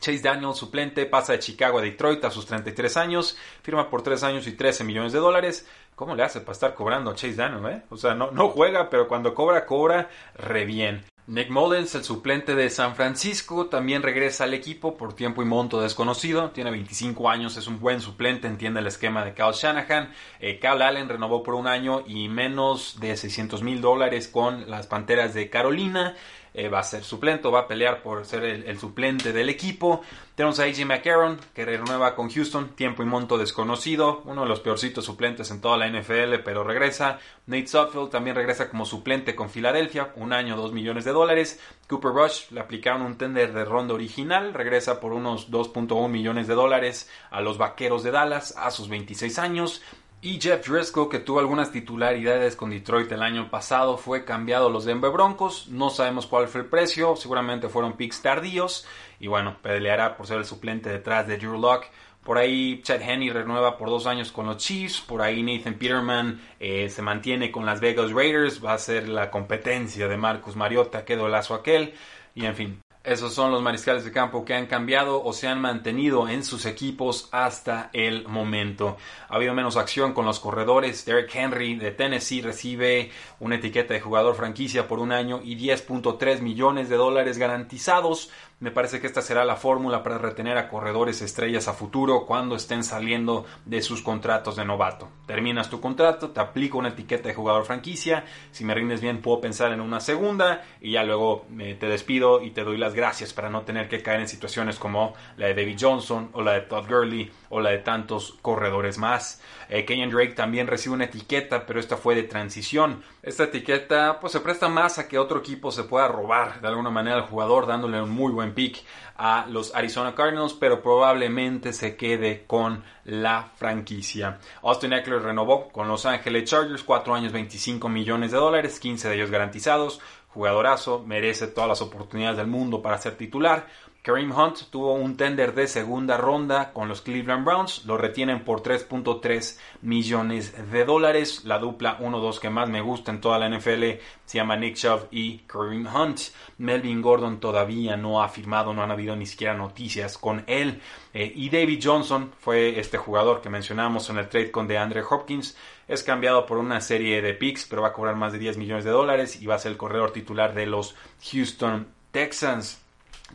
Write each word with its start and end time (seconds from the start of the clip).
Chase 0.01 0.21
Daniel, 0.21 0.55
suplente, 0.55 1.07
pasa 1.07 1.33
de 1.33 1.39
Chicago 1.39 1.79
a 1.79 1.83
Detroit 1.83 2.25
a 2.25 2.31
sus 2.31 2.47
33 2.47 2.97
años, 2.97 3.37
firma 3.63 3.91
por 3.91 4.03
3 4.03 4.23
años 4.25 4.47
y 4.47 4.53
13 4.53 4.85
millones 4.85 5.13
de 5.13 5.19
dólares. 5.19 5.67
¿Cómo 5.95 6.15
le 6.15 6.23
hace 6.23 6.41
para 6.41 6.53
estar 6.53 6.75
cobrando 6.75 7.15
Chase 7.15 7.35
Daniel, 7.35 7.73
eh? 7.73 7.83
O 7.91 7.97
sea, 7.97 8.15
no, 8.15 8.31
no 8.31 8.49
juega, 8.51 8.89
pero 8.89 9.09
cuando 9.09 9.35
cobra, 9.35 9.67
cobra 9.67 10.09
re 10.37 10.65
bien. 10.65 11.05
Nick 11.29 11.51
Mullens, 11.51 11.95
el 11.95 12.05
suplente 12.05 12.55
de 12.55 12.71
San 12.71 12.97
Francisco, 12.97 13.67
también 13.67 14.03
regresa 14.03 14.45
al 14.45 14.55
equipo 14.55 14.97
por 14.97 15.13
tiempo 15.13 15.43
y 15.43 15.45
monto 15.45 15.79
desconocido. 15.79 16.53
Tiene 16.53 16.71
25 16.71 17.29
años, 17.29 17.59
es 17.59 17.67
un 17.67 17.81
buen 17.81 18.01
suplente, 18.01 18.47
entiende 18.47 18.81
el 18.81 18.87
esquema 18.87 19.23
de 19.27 19.35
Kyle 19.35 19.53
Shanahan. 19.53 20.11
Eh, 20.41 20.59
Kyle 20.59 20.81
Allen 20.81 21.07
renovó 21.07 21.43
por 21.43 21.55
un 21.55 21.67
año 21.67 22.03
y 22.07 22.31
menos 22.31 22.99
de 22.99 23.15
600 23.15 23.63
mil 23.63 23.83
dólares 23.83 24.27
con 24.27 24.71
las 24.71 24.87
Panteras 24.87 25.35
de 25.35 25.51
Carolina. 25.51 26.17
Eh, 26.59 26.69
va 26.69 26.81
a 26.81 26.83
ser 26.83 27.05
suplente, 27.05 27.49
va 27.49 27.61
a 27.61 27.69
pelear 27.69 28.03
por 28.03 28.27
ser 28.27 28.43
el, 28.43 28.79
suplente 28.81 29.33
del 29.33 29.49
equipo. 29.49 30.03
Tenemos 30.35 30.59
a 30.59 30.65
AJ 30.65 30.87
McCarron, 30.87 31.39
que 31.55 31.65
renueva 31.65 32.17
con 32.17 32.29
Houston, 32.29 32.71
tiempo 32.71 33.05
y 33.05 33.07
monto 33.07 33.39
desconocido, 33.39 34.23
uno 34.25 34.43
de 34.43 34.49
los 34.49 34.59
peorcitos 34.59 35.05
suplentes 35.05 35.53
en 35.53 35.61
toda 35.61 35.77
la 35.77 35.89
NFL, 35.89 36.43
pero 36.45 36.65
regresa. 36.65 37.21
Nate 37.47 37.69
Sutfield 37.69 38.11
también 38.11 38.35
regresa 38.35 38.69
como 38.71 38.87
suplente 38.87 39.37
con 39.37 39.51
Filadelfia, 39.51 40.11
un 40.17 40.33
año, 40.33 40.57
dos 40.57 40.73
millones 40.73 41.05
de 41.05 41.13
dólares. 41.13 41.61
Cooper 41.89 42.11
Rush 42.11 42.51
le 42.51 42.59
aplicaron 42.59 43.03
un 43.03 43.17
tender 43.17 43.53
de 43.53 43.65
ronda 43.65 43.95
original, 43.95 44.53
regresa 44.53 44.99
por 44.99 45.13
unos 45.13 45.53
2.1 45.53 46.09
millones 46.09 46.49
de 46.49 46.55
dólares 46.55 47.09
a 47.31 47.41
los 47.41 47.57
Vaqueros 47.57 48.03
de 48.03 48.11
Dallas 48.11 48.57
a 48.57 48.73
sus 48.73 48.89
26 48.89 49.39
años. 49.39 49.81
Y 50.21 50.41
Jeff 50.41 50.67
Driscoll, 50.67 51.09
que 51.09 51.21
tuvo 51.21 51.39
algunas 51.39 51.71
titularidades 51.71 52.57
con 52.57 52.71
Detroit 52.71 53.11
el 53.13 53.23
año 53.23 53.51
pasado, 53.51 53.97
fue 53.97 54.25
cambiado 54.25 54.67
a 54.67 54.71
los 54.71 54.85
Denver 54.85 55.13
Broncos. 55.13 55.69
No 55.69 55.91
sabemos 55.91 56.27
cuál 56.27 56.49
fue 56.49 56.63
el 56.63 56.67
precio, 56.67 57.15
seguramente 57.15 57.69
fueron 57.69 57.97
picks 57.97 58.21
tardíos. 58.21 58.85
Y 59.21 59.29
bueno, 59.29 59.59
peleará 59.63 60.17
por 60.17 60.27
ser 60.27 60.39
el 60.39 60.45
suplente 60.45 60.91
detrás 60.91 61.29
de 61.29 61.39
Drew 61.39 61.61
Locke. 61.61 61.93
Por 62.25 62.37
ahí 62.37 62.83
Chad 62.83 63.01
Henney 63.01 63.31
renueva 63.31 63.79
por 63.79 63.91
dos 63.91 64.09
años 64.09 64.33
con 64.33 64.47
los 64.47 64.57
Chiefs. 64.57 65.01
Por 65.01 65.23
ahí 65.23 65.41
Nathan 65.41 65.75
Peterman 65.75 66.41
eh, 66.59 66.89
se 66.91 67.01
mantiene 67.01 67.53
con 67.53 67.65
las 67.65 67.81
Vegas 67.81 68.11
Raiders. 68.11 68.63
Va 68.63 68.73
a 68.73 68.79
ser 68.79 69.09
la 69.09 69.31
competencia 69.31 70.09
de 70.09 70.17
Marcus 70.17 70.57
Mariota, 70.57 71.05
que 71.05 71.15
lazo 71.15 71.55
aquel. 71.55 71.95
Y 72.35 72.45
en 72.45 72.57
fin, 72.57 72.81
esos 73.09 73.33
son 73.33 73.51
los 73.51 73.63
mariscales 73.63 74.05
de 74.05 74.13
campo 74.13 74.45
que 74.45 74.55
han 74.55 74.67
cambiado 74.67 75.25
o 75.25 75.33
se 75.33 75.49
han 75.49 75.61
mantenido 75.61 76.29
en 76.29 76.45
sus 76.45 76.67
equipos 76.67 77.29
hasta 77.33 77.89
el 77.95 78.29
momento. 78.29 78.99
Ha 79.29 79.37
habido 79.37 79.55
menos 79.55 79.77
acción 79.77 80.13
con 80.13 80.27
los 80.27 80.41
corredores. 80.41 81.07
Derek 81.07 81.35
Henry 81.35 81.77
de 81.77 81.91
Tennessee 81.91 82.43
recibe 82.43 83.11
una 83.41 83.55
etiqueta 83.55 83.95
de 83.95 84.01
jugador 84.01 84.35
franquicia 84.35 84.87
por 84.87 84.99
un 84.99 85.13
año 85.13 85.41
y 85.43 85.57
10.3 85.57 86.41
millones 86.41 86.91
de 86.91 86.97
dólares 86.97 87.39
garantizados. 87.39 88.31
Me 88.61 88.73
parece 88.73 89.01
que 89.01 89.07
esta 89.07 89.23
será 89.23 89.45
la 89.45 89.55
fórmula 89.55 90.03
para 90.03 90.19
retener 90.19 90.59
a 90.59 90.69
corredores 90.69 91.23
estrellas 91.23 91.69
a 91.69 91.75
futuro 91.75 92.27
cuando 92.27 92.57
estén 92.57 92.83
saliendo 92.83 93.47
de 93.65 93.83
sus 93.83 94.03
contratos 94.03 94.57
de 94.57 94.65
novato. 94.65 95.09
Terminas 95.27 95.71
tu 95.71 95.81
contrato, 95.81 96.31
te 96.31 96.41
aplico 96.41 96.77
una 96.77 96.89
etiqueta 96.89 97.29
de 97.29 97.35
jugador 97.35 97.65
franquicia. 97.67 98.25
Si 98.51 98.65
me 98.65 98.75
rindes 98.75 99.01
bien, 99.01 99.23
puedo 99.23 99.41
pensar 99.41 99.71
en 99.71 99.81
una 99.81 100.01
segunda 100.01 100.65
y 100.81 100.93
ya 100.93 101.05
luego 101.05 101.47
eh, 101.61 101.77
te 101.79 101.87
despido 101.87 102.43
y 102.43 102.51
te 102.51 102.65
doy 102.65 102.79
las 102.79 102.95
gracias 102.95 103.33
para 103.33 103.49
no 103.49 103.63
tener 103.63 103.89
que 103.89 104.03
caer 104.03 104.23
en 104.23 104.29
situaciones 104.29 104.81
como 104.81 105.15
la 105.37 105.47
de 105.47 105.55
David 105.55 105.79
Johnson 105.81 106.31
o 106.33 106.43
la 106.43 106.55
de 106.55 106.63
Todd 106.63 106.89
Gurley 106.89 107.31
o 107.51 107.61
la 107.61 107.71
de 107.71 107.79
tantos 107.79 108.39
corredores 108.43 108.99
más. 108.99 109.41
Eh, 109.69 109.85
Kenyon 109.85 110.11
Drake 110.11 110.33
también 110.33 110.67
recibe 110.67 110.95
una 110.95 111.05
etiqueta, 111.05 111.65
pero 111.65 111.79
esta 111.79 111.97
fue 111.97 112.15
de 112.17 112.25
transición. 112.25 113.03
Esta 113.23 113.45
etiqueta 113.45 114.19
pues 114.21 114.33
se 114.33 114.41
presta 114.41 114.69
más 114.69 114.99
a 114.99 115.07
que 115.07 115.19
otro 115.19 115.39
equipo 115.39 115.71
se 115.71 115.85
pueda 115.85 116.09
robar 116.09 116.61
de 116.61 116.69
alguna 116.69 116.91
manera 116.91 117.17
al 117.17 117.23
jugador 117.23 117.67
dándole 117.67 118.01
un 118.01 118.11
muy 118.11 118.33
buen 118.33 118.48
pick 118.55 118.85
a 119.17 119.47
los 119.49 119.75
Arizona 119.75 120.15
Cardinals, 120.15 120.55
pero 120.55 120.81
probablemente 120.81 121.73
se 121.73 121.97
quede 121.97 122.45
con 122.47 122.85
la 123.05 123.51
franquicia. 123.57 124.39
Austin 124.63 124.93
Eckler 124.93 125.23
renovó 125.23 125.69
con 125.71 125.89
Los 125.89 126.07
Angeles 126.07 126.49
Chargers, 126.49 126.85
4 126.85 127.15
años 127.15 127.33
25 127.33 127.89
millones 127.89 128.31
de 128.31 128.39
dólares, 128.39 128.79
15 128.79 129.09
de 129.09 129.15
ellos 129.17 129.31
garantizados. 129.31 130.01
Jugadorazo, 130.29 131.03
merece 131.05 131.49
todas 131.49 131.69
las 131.69 131.83
oportunidades 131.83 132.37
del 132.37 132.47
mundo 132.47 132.81
para 132.81 132.99
ser 132.99 133.17
titular. 133.17 133.67
Kareem 134.03 134.33
Hunt 134.33 134.71
tuvo 134.71 134.95
un 134.95 135.17
tender 135.17 135.55
de 135.55 135.67
segunda 135.67 136.17
ronda 136.17 136.73
con 136.73 136.89
los 136.89 137.03
Cleveland 137.03 137.45
Browns, 137.45 137.85
lo 137.85 137.99
retienen 137.99 138.45
por 138.45 138.63
3.3 138.63 139.59
millones 139.83 140.55
de 140.71 140.85
dólares. 140.85 141.45
La 141.45 141.59
dupla 141.59 141.99
1-2 141.99 142.39
que 142.39 142.49
más 142.49 142.71
me 142.71 142.81
gusta 142.81 143.11
en 143.11 143.21
toda 143.21 143.39
la 143.39 143.49
NFL 143.51 144.01
se 144.25 144.39
llama 144.39 144.57
Nick 144.57 144.77
Chubb 144.77 145.09
y 145.11 145.39
Kareem 145.41 145.87
Hunt. 145.87 146.21
Melvin 146.59 147.03
Gordon 147.03 147.41
todavía 147.41 147.97
no 147.97 148.23
ha 148.23 148.29
firmado, 148.29 148.73
no 148.73 148.83
han 148.83 148.91
habido 148.91 149.15
ni 149.17 149.27
siquiera 149.27 149.53
noticias 149.55 150.17
con 150.17 150.45
él. 150.47 150.81
Eh, 151.13 151.31
y 151.35 151.51
David 151.51 151.81
Johnson 151.83 152.33
fue 152.39 152.79
este 152.79 152.99
jugador 152.99 153.41
que 153.41 153.51
mencionamos 153.51 154.09
en 154.11 154.19
el 154.19 154.29
trade 154.29 154.51
con 154.51 154.69
DeAndre 154.69 155.03
Hopkins. 155.03 155.57
Es 155.87 156.03
cambiado 156.03 156.47
por 156.47 156.59
una 156.59 156.81
serie 156.81 157.21
de 157.21 157.35
picks, 157.35 157.67
pero 157.67 157.83
va 157.83 157.89
a 157.89 157.93
cobrar 157.93 158.15
más 158.15 158.33
de 158.33 158.39
10 158.39 158.59
millones 158.59 158.85
de 158.85 158.91
dólares 158.91 159.43
y 159.43 159.47
va 159.47 159.57
a 159.57 159.59
ser 159.59 159.73
el 159.73 159.79
corredor 159.79 160.13
titular 160.13 160.55
de 160.55 160.67
los 160.67 160.95
Houston 161.31 161.89
Texans. 162.11 162.88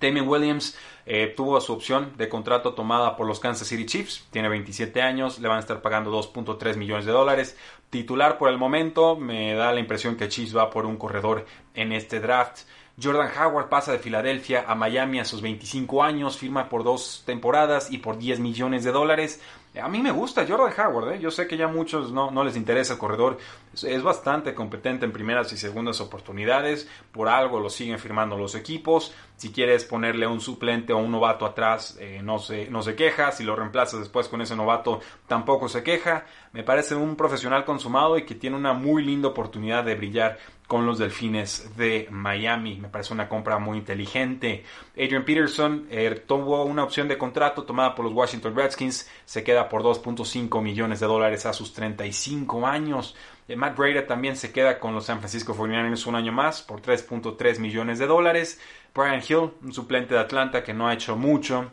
Damien 0.03 0.27
Williams 0.27 0.77
eh, 1.05 1.33
tuvo 1.35 1.59
su 1.61 1.73
opción 1.73 2.13
de 2.17 2.29
contrato 2.29 2.73
tomada 2.73 3.15
por 3.15 3.25
los 3.25 3.39
Kansas 3.39 3.67
City 3.67 3.85
Chiefs. 3.85 4.27
Tiene 4.31 4.49
27 4.49 5.01
años, 5.01 5.39
le 5.39 5.47
van 5.47 5.57
a 5.57 5.61
estar 5.61 5.81
pagando 5.81 6.11
2.3 6.11 6.75
millones 6.75 7.05
de 7.05 7.11
dólares. 7.11 7.57
Titular 7.89 8.37
por 8.37 8.49
el 8.49 8.57
momento, 8.57 9.15
me 9.15 9.53
da 9.53 9.71
la 9.71 9.79
impresión 9.79 10.15
que 10.15 10.27
Chiefs 10.27 10.55
va 10.55 10.69
por 10.69 10.85
un 10.85 10.97
corredor 10.97 11.45
en 11.73 11.93
este 11.93 12.19
draft. 12.19 12.61
Jordan 13.01 13.31
Howard 13.39 13.69
pasa 13.69 13.91
de 13.91 13.99
Filadelfia 13.99 14.65
a 14.67 14.75
Miami 14.75 15.19
a 15.19 15.25
sus 15.25 15.41
25 15.41 16.03
años, 16.03 16.37
firma 16.37 16.69
por 16.69 16.83
dos 16.83 17.23
temporadas 17.25 17.91
y 17.91 17.97
por 17.97 18.19
10 18.19 18.39
millones 18.39 18.83
de 18.83 18.91
dólares. 18.91 19.41
A 19.81 19.87
mí 19.87 20.03
me 20.03 20.11
gusta 20.11 20.45
Jordan 20.47 20.71
Howard, 20.77 21.13
¿eh? 21.13 21.19
yo 21.19 21.31
sé 21.31 21.47
que 21.47 21.57
ya 21.57 21.67
muchos 21.67 22.11
no, 22.11 22.29
no 22.29 22.43
les 22.43 22.55
interesa 22.55 22.93
el 22.93 22.99
corredor, 22.99 23.39
es, 23.73 24.03
bastante 24.03 24.53
competente 24.53 25.05
en 25.05 25.11
primeras 25.11 25.51
y 25.51 25.57
segundas 25.57 25.99
oportunidades, 25.99 26.87
por 27.11 27.27
algo 27.27 27.59
lo 27.59 27.71
siguen 27.71 27.97
firmando 27.97 28.37
los 28.37 28.53
equipos, 28.53 29.15
si 29.35 29.51
quieres 29.51 29.83
ponerle 29.83 30.27
un 30.27 30.41
suplente 30.41 30.93
o 30.93 30.97
un 30.97 31.11
novato 31.11 31.43
atrás 31.43 31.97
eh, 31.99 32.21
no, 32.23 32.37
se, 32.37 32.69
no 32.69 32.83
se 32.83 32.95
queja, 32.95 33.31
si 33.31 33.43
lo 33.43 33.55
reemplazas 33.55 34.01
después 34.01 34.27
con 34.27 34.41
ese 34.41 34.55
novato 34.55 34.99
tampoco 35.25 35.67
se 35.67 35.81
queja, 35.81 36.25
me 36.51 36.63
parece 36.63 36.93
un 36.93 37.15
profesional 37.15 37.65
consumado 37.65 38.15
y 38.15 38.25
que 38.25 38.35
tiene 38.35 38.55
una 38.55 38.73
muy 38.73 39.03
linda 39.03 39.29
oportunidad 39.29 39.83
de 39.83 39.95
brillar 39.95 40.37
con 40.67 40.85
los 40.85 40.97
Delfines 40.97 41.75
de 41.77 42.07
Miami. 42.09 42.77
Me 42.79 42.89
parece 42.89 43.13
una 43.13 43.29
compra 43.29 43.59
muy 43.59 43.77
inteligente. 43.77 44.63
Adrian 44.93 45.25
Peterson 45.25 45.87
eh, 45.89 46.23
tuvo 46.25 46.63
una 46.63 46.83
opción 46.83 47.07
de 47.07 47.17
contrato 47.17 47.63
tomada 47.63 47.93
por 47.93 48.05
los 48.05 48.13
Washington 48.13 48.55
Redskins. 48.55 49.09
Se 49.25 49.43
queda 49.43 49.62
por 49.69 49.83
2.5 49.83 50.61
millones 50.61 50.99
de 50.99 51.05
dólares 51.07 51.45
a 51.45 51.53
sus 51.53 51.73
35 51.73 52.65
años. 52.65 53.15
Eh, 53.47 53.55
Matt 53.55 53.77
Breda 53.77 54.07
también 54.07 54.35
se 54.35 54.51
queda 54.51 54.79
con 54.79 54.93
los 54.93 55.05
San 55.05 55.19
Francisco 55.19 55.55
49ers 55.55 56.07
un 56.07 56.15
año 56.15 56.31
más 56.31 56.61
por 56.61 56.81
3.3 56.81 57.59
millones 57.59 57.99
de 57.99 58.07
dólares. 58.07 58.59
Brian 58.93 59.21
Hill, 59.27 59.51
un 59.61 59.73
suplente 59.73 60.13
de 60.13 60.19
Atlanta 60.19 60.63
que 60.63 60.73
no 60.73 60.87
ha 60.87 60.93
hecho 60.93 61.15
mucho, 61.15 61.71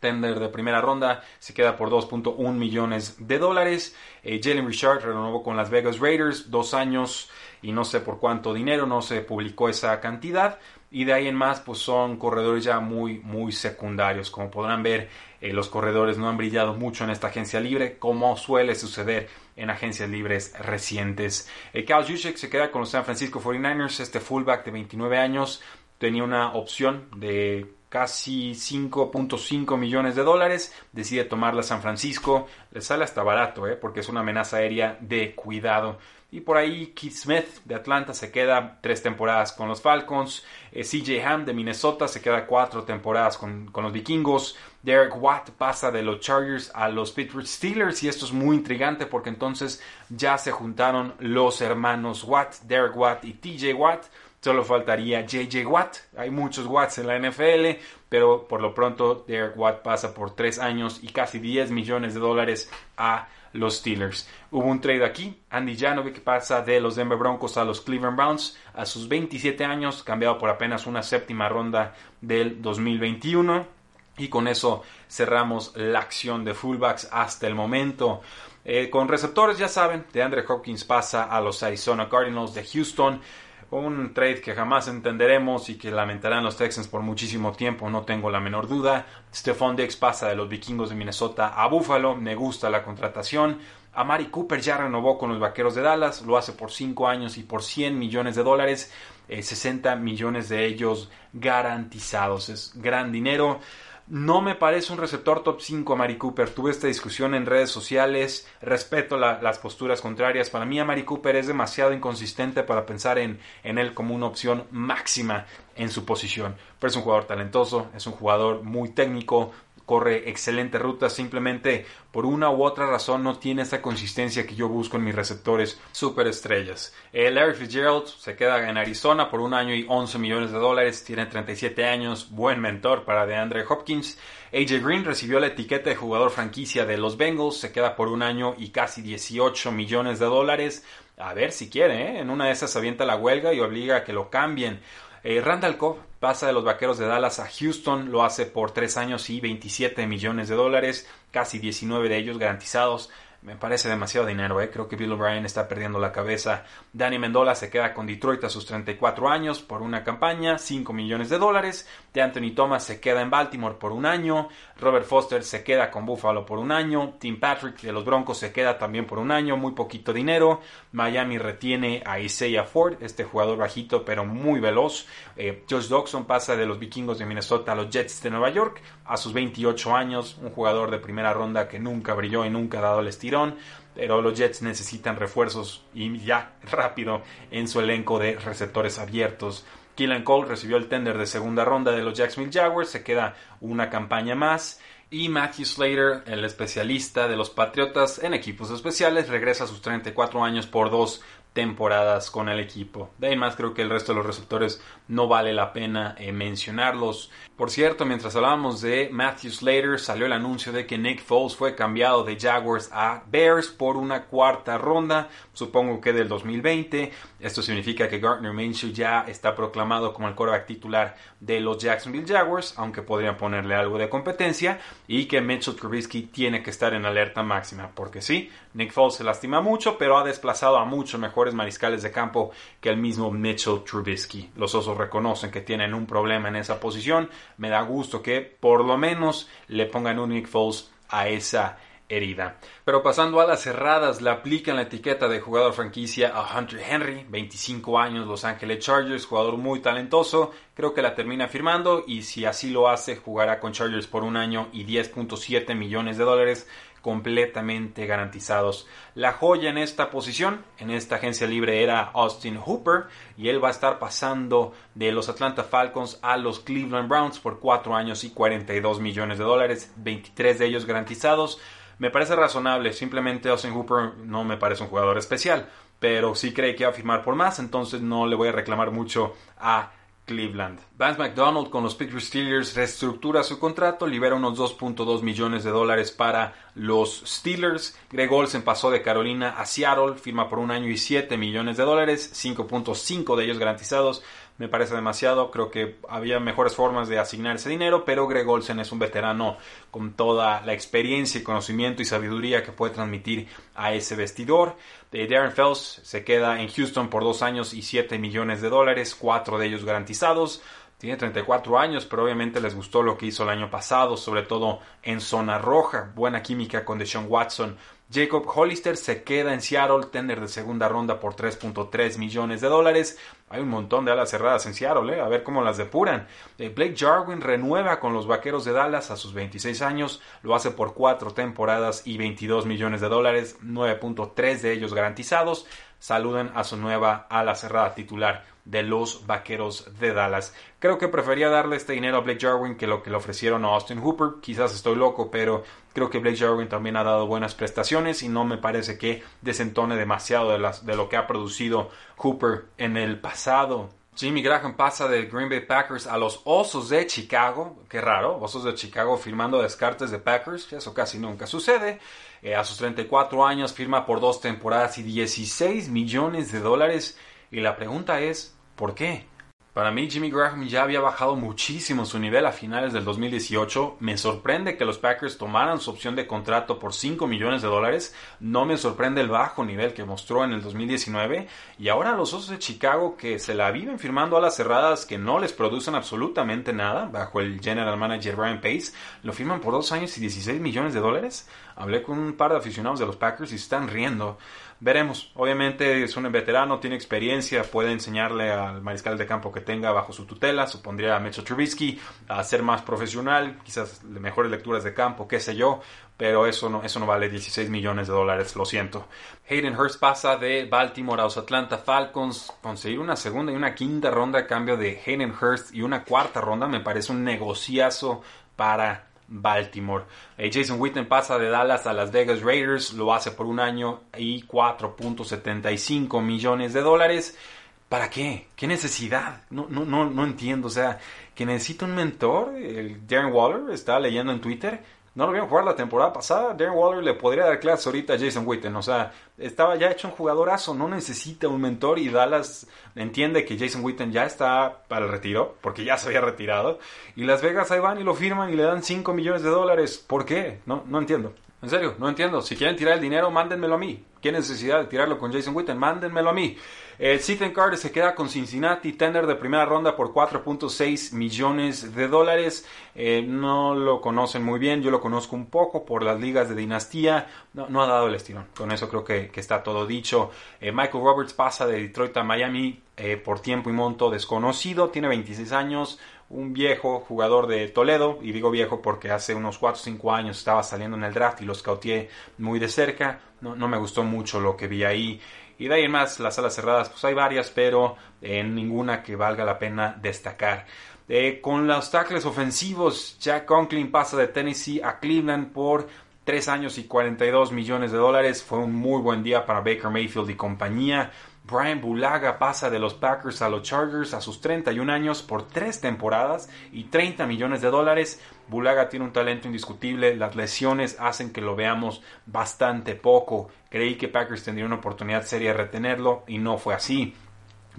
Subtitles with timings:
[0.00, 3.96] tender de primera ronda, se queda por 2.1 millones de dólares.
[4.22, 7.30] Eh, Jalen Richard renovó con las Vegas Raiders, dos años
[7.62, 10.58] y no sé por cuánto dinero, no se publicó esa cantidad.
[10.90, 14.30] Y de ahí en más, pues son corredores ya muy, muy secundarios.
[14.30, 15.08] Como podrán ver,
[15.40, 19.70] eh, los corredores no han brillado mucho en esta agencia libre, como suele suceder en
[19.70, 21.50] agencias libres recientes.
[21.74, 25.62] Eh, Cal Juszczyk se queda con los San Francisco 49ers, este fullback de 29 años.
[25.98, 33.04] Tenía una opción de casi 5.5 millones de dólares, decide tomarla San Francisco, le sale
[33.04, 33.76] hasta barato, ¿eh?
[33.76, 35.98] porque es una amenaza aérea de cuidado.
[36.30, 40.44] Y por ahí Keith Smith de Atlanta se queda tres temporadas con los Falcons.
[40.72, 44.54] Eh, CJ Ham de Minnesota se queda cuatro temporadas con, con, los vikingos.
[44.82, 48.02] Derek Watt pasa de los Chargers a los Pittsburgh Steelers.
[48.02, 53.24] Y esto es muy intrigante porque entonces ya se juntaron los hermanos Watt, Derek Watt
[53.24, 54.04] y TJ Watt.
[54.42, 55.96] Solo faltaría JJ Watt.
[56.16, 60.58] Hay muchos Watts en la NFL, pero por lo pronto Derek Watt pasa por tres
[60.58, 64.28] años y casi 10 millones de dólares a los Steelers.
[64.50, 68.56] Hubo un trade aquí, Andy Janovic pasa de los Denver Broncos a los Cleveland Browns
[68.74, 73.66] a sus 27 años, cambiado por apenas una séptima ronda del 2021.
[74.16, 78.20] Y con eso cerramos la acción de fullbacks hasta el momento.
[78.64, 83.20] Eh, con receptores, ya saben, de Andre Hopkins pasa a los Arizona Cardinals de Houston
[83.70, 88.30] un trade que jamás entenderemos y que lamentarán los Texans por muchísimo tiempo, no tengo
[88.30, 89.06] la menor duda.
[89.34, 93.58] Stephon Dex pasa de los vikingos de Minnesota a Buffalo, me gusta la contratación.
[93.94, 97.42] Amari Cooper ya renovó con los Vaqueros de Dallas, lo hace por 5 años y
[97.42, 98.92] por 100 millones de dólares,
[99.28, 103.60] 60 eh, millones de ellos garantizados, es gran dinero.
[104.10, 106.48] No me parece un receptor top 5 a Mari Cooper.
[106.48, 108.48] Tuve esta discusión en redes sociales.
[108.62, 110.48] Respeto las posturas contrarias.
[110.48, 114.24] Para mí, a Mari Cooper es demasiado inconsistente para pensar en, en él como una
[114.24, 115.44] opción máxima
[115.76, 116.56] en su posición.
[116.78, 119.52] Pero es un jugador talentoso, es un jugador muy técnico,
[119.88, 124.68] corre excelente ruta, simplemente por una u otra razón no tiene esa consistencia que yo
[124.68, 126.94] busco en mis receptores superestrellas.
[127.10, 131.04] Eh, Larry Fitzgerald se queda en Arizona por un año y 11 millones de dólares,
[131.04, 134.18] tiene 37 años, buen mentor para DeAndre Hopkins.
[134.52, 138.22] AJ Green recibió la etiqueta de jugador franquicia de los Bengals, se queda por un
[138.22, 140.84] año y casi 18 millones de dólares.
[141.16, 142.18] A ver si quiere, ¿eh?
[142.20, 144.80] en una de esas avienta la huelga y obliga a que lo cambien.
[145.24, 148.96] Eh, Randall Cobb pasa de los Vaqueros de Dallas a Houston, lo hace por 3
[148.96, 153.10] años y 27 millones de dólares, casi 19 de ellos garantizados.
[153.40, 154.68] me parece demasiado dinero, ¿eh?
[154.68, 156.64] creo que Bill O'Brien está perdiendo la cabeza.
[156.92, 161.30] Danny Mendola se queda con Detroit a sus 34 años por una campaña, 5 millones
[161.30, 161.88] de dólares.
[162.12, 164.48] De Anthony Thomas se queda en Baltimore por un año.
[164.80, 167.14] Robert Foster se queda con Buffalo por un año.
[167.18, 170.60] Tim Patrick de los Broncos se queda también por un año, muy poquito dinero.
[170.92, 175.06] Miami retiene a Isaiah Ford, este jugador bajito pero muy veloz.
[175.36, 178.80] Eh, Josh Dawson pasa de los vikingos de Minnesota a los Jets de Nueva York
[179.04, 182.82] a sus 28 años, un jugador de primera ronda que nunca brilló y nunca ha
[182.82, 183.56] dado el estirón,
[183.94, 189.66] pero los Jets necesitan refuerzos y ya rápido en su elenco de receptores abiertos.
[189.98, 193.90] Keelan Cole recibió el tender de segunda ronda de los Jacksonville Jaguars, se queda una
[193.90, 194.80] campaña más.
[195.10, 200.44] Y Matthew Slater, el especialista de los Patriotas en equipos especiales, regresa a sus 34
[200.44, 201.20] años por dos
[201.58, 203.10] temporadas con el equipo.
[203.18, 206.30] De ahí más creo que el resto de los receptores no vale la pena eh,
[206.30, 207.32] mencionarlos.
[207.56, 211.74] Por cierto, mientras hablábamos de Matthew Slater, salió el anuncio de que Nick Foles fue
[211.74, 217.10] cambiado de Jaguars a Bears por una cuarta ronda, supongo que del 2020.
[217.40, 222.32] Esto significa que Gardner Minshew ya está proclamado como el quarterback titular de los Jacksonville
[222.32, 227.04] Jaguars, aunque podrían ponerle algo de competencia, y que Mitchell Trubisky tiene que estar en
[227.04, 231.47] alerta máxima, porque sí, Nick Foles se lastima mucho, pero ha desplazado a muchos mejores
[231.54, 234.50] mariscales de campo que el mismo Mitchell Trubisky.
[234.56, 237.30] Los osos reconocen que tienen un problema en esa posición.
[237.56, 242.56] Me da gusto que por lo menos le pongan un Nick Foles a esa herida.
[242.84, 247.26] Pero pasando a las cerradas, le aplican la etiqueta de jugador franquicia a Hunter Henry,
[247.28, 252.44] 25 años, Los Angeles Chargers, jugador muy talentoso, creo que la termina firmando y si
[252.46, 256.68] así lo hace, jugará con Chargers por un año y 10.7 millones de dólares
[257.08, 258.86] completamente garantizados.
[259.14, 263.04] La joya en esta posición, en esta agencia libre, era Austin Hooper
[263.38, 267.60] y él va a estar pasando de los Atlanta Falcons a los Cleveland Browns por
[267.60, 271.58] 4 años y 42 millones de dólares, 23 de ellos garantizados.
[271.96, 275.66] Me parece razonable, simplemente Austin Hooper no me parece un jugador especial,
[275.98, 278.90] pero sí cree que va a firmar por más, entonces no le voy a reclamar
[278.90, 279.92] mucho a
[280.28, 280.78] Cleveland.
[280.96, 286.12] Vance McDonald con los Pittsburgh Steelers reestructura su contrato, libera unos 2.2 millones de dólares
[286.12, 287.98] para los Steelers.
[288.10, 291.84] Greg Olsen pasó de Carolina a Seattle, firma por un año y 7 millones de
[291.84, 294.22] dólares, 5.5 de ellos garantizados
[294.58, 295.50] me parece demasiado.
[295.50, 299.56] Creo que había mejores formas de asignar ese dinero, pero Greg Olsen es un veterano
[299.90, 304.76] con toda la experiencia y conocimiento y sabiduría que puede transmitir a ese vestidor.
[305.10, 309.14] De Darren Fells se queda en Houston por dos años y 7 millones de dólares,
[309.14, 310.60] cuatro de ellos garantizados.
[310.98, 314.80] Tiene 34 años, pero obviamente les gustó lo que hizo el año pasado, sobre todo
[315.04, 316.10] en zona roja.
[316.16, 317.76] Buena química con Deshaun Watson.
[318.10, 323.18] Jacob Hollister se queda en Seattle, tender de segunda ronda por 3.3 millones de dólares.
[323.50, 325.20] Hay un montón de alas cerradas en Seattle, ¿eh?
[325.20, 326.26] a ver cómo las depuran.
[326.56, 330.70] Eh, Blake Jarwin renueva con los Vaqueros de Dallas a sus 26 años, lo hace
[330.70, 335.66] por 4 temporadas y 22 millones de dólares, 9.3 de ellos garantizados.
[335.98, 340.54] Saluden a su nueva ala cerrada titular de los Vaqueros de Dallas.
[340.78, 343.68] Creo que prefería darle este dinero a Blake Jarwin que lo que le ofrecieron a
[343.68, 344.40] Austin Hooper.
[344.42, 348.44] Quizás estoy loco, pero creo que Blake Jarwin también ha dado buenas prestaciones y no
[348.44, 353.88] me parece que desentone demasiado de, de lo que ha producido Hooper en el pasado.
[354.18, 357.76] Jimmy Graham pasa de Green Bay Packers a los Osos de Chicago.
[357.88, 360.72] Qué raro, Osos de Chicago firmando descartes de Packers.
[360.72, 362.00] Eso casi nunca sucede.
[362.42, 367.18] Eh, a sus 34 años firma por dos temporadas y 16 millones de dólares.
[367.50, 369.26] Y la pregunta es, ¿Por qué?
[369.78, 373.98] Para mí Jimmy Graham ya había bajado muchísimo su nivel a finales del 2018.
[374.00, 378.12] Me sorprende que los Packers tomaran su opción de contrato por 5 millones de dólares.
[378.40, 381.46] No me sorprende el bajo nivel que mostró en el 2019.
[381.78, 385.16] Y ahora los Osos de Chicago que se la viven firmando a las cerradas que
[385.16, 389.92] no les producen absolutamente nada bajo el general manager Brian Pace, lo firman por 2
[389.92, 391.48] años y 16 millones de dólares.
[391.76, 394.38] Hablé con un par de aficionados de los Packers y están riendo.
[394.80, 395.32] Veremos.
[395.34, 400.12] Obviamente es un veterano, tiene experiencia, puede enseñarle al mariscal de campo que tenga bajo
[400.12, 405.26] su tutela, supondría a Mitchell Trubisky, a ser más profesional, quizás mejores lecturas de campo,
[405.26, 405.80] qué sé yo,
[406.16, 409.08] pero eso no, eso no vale 16 millones de dólares, lo siento.
[409.50, 414.12] Hayden Hurst pasa de Baltimore a los Atlanta Falcons, conseguir una segunda y una quinta
[414.12, 418.22] ronda a cambio de Hayden Hurst y una cuarta ronda me parece un negociazo
[418.54, 420.04] para Baltimore.
[420.36, 424.00] Eh, Jason Witten pasa de Dallas a Las Vegas Raiders, lo hace por un año
[424.16, 427.36] y 4.75 millones de dólares.
[427.88, 428.48] ¿Para qué?
[428.54, 429.42] ¿Qué necesidad?
[429.50, 430.66] No, no, no, no entiendo.
[430.66, 430.98] O sea,
[431.34, 432.54] que necesita un mentor.
[432.56, 434.82] El Darren Waller está leyendo en Twitter
[435.18, 436.54] no lo vieron jugar la temporada pasada.
[436.54, 438.76] Darren Waller le podría dar clases ahorita a Jason Witten.
[438.76, 440.74] O sea, estaba ya hecho un jugadorazo.
[440.74, 441.98] No necesita un mentor.
[441.98, 445.56] Y Dallas entiende que Jason Witten ya está para el retiro.
[445.60, 446.78] Porque ya se había retirado.
[447.16, 449.98] Y Las Vegas ahí van y lo firman y le dan 5 millones de dólares.
[450.06, 450.60] ¿Por qué?
[450.66, 451.34] No, no entiendo.
[451.62, 452.40] En serio, no entiendo.
[452.40, 454.04] Si quieren tirar el dinero, mándenmelo a mí.
[454.22, 455.78] ¿Qué necesidad de tirarlo con Jason Witten?
[455.78, 456.56] Mándenmelo a mí.
[457.00, 462.08] Eh, Ethan Carter se queda con Cincinnati, tender de primera ronda por 4.6 millones de
[462.08, 462.66] dólares.
[462.96, 466.56] Eh, no lo conocen muy bien, yo lo conozco un poco por las ligas de
[466.56, 467.28] dinastía.
[467.54, 468.46] No, ha dado el estirón.
[468.56, 470.30] Con eso creo que, está todo dicho.
[470.60, 472.82] Eh, Michael Roberts pasa de Detroit a Miami
[473.24, 474.88] por tiempo y monto desconocido.
[474.88, 479.80] Tiene 26 años un viejo jugador de Toledo, y digo viejo porque hace unos 4
[479.80, 483.54] o 5 años estaba saliendo en el draft y los cauteé muy de cerca, no,
[483.54, 485.20] no, me gustó mucho lo que vi ahí.
[485.58, 489.16] Y de ahí en más, las alas cerradas, pues hay varias, pero en ninguna que
[489.16, 490.66] valga la pena destacar.
[491.08, 495.88] Eh, con los tackles ofensivos, Jack Conklin pasa de Tennessee a Cleveland por
[496.24, 498.44] 3 años y 42 millones de dólares.
[498.44, 501.10] Fue un muy buen día para Baker Mayfield y compañía.
[501.50, 505.80] Brian Bulaga pasa de los Packers a los Chargers a sus 31 años por 3
[505.80, 508.20] temporadas y 30 millones de dólares.
[508.48, 513.48] Bulaga tiene un talento indiscutible, las lesiones hacen que lo veamos bastante poco.
[513.70, 517.14] Creí que Packers tendría una oportunidad seria de retenerlo y no fue así.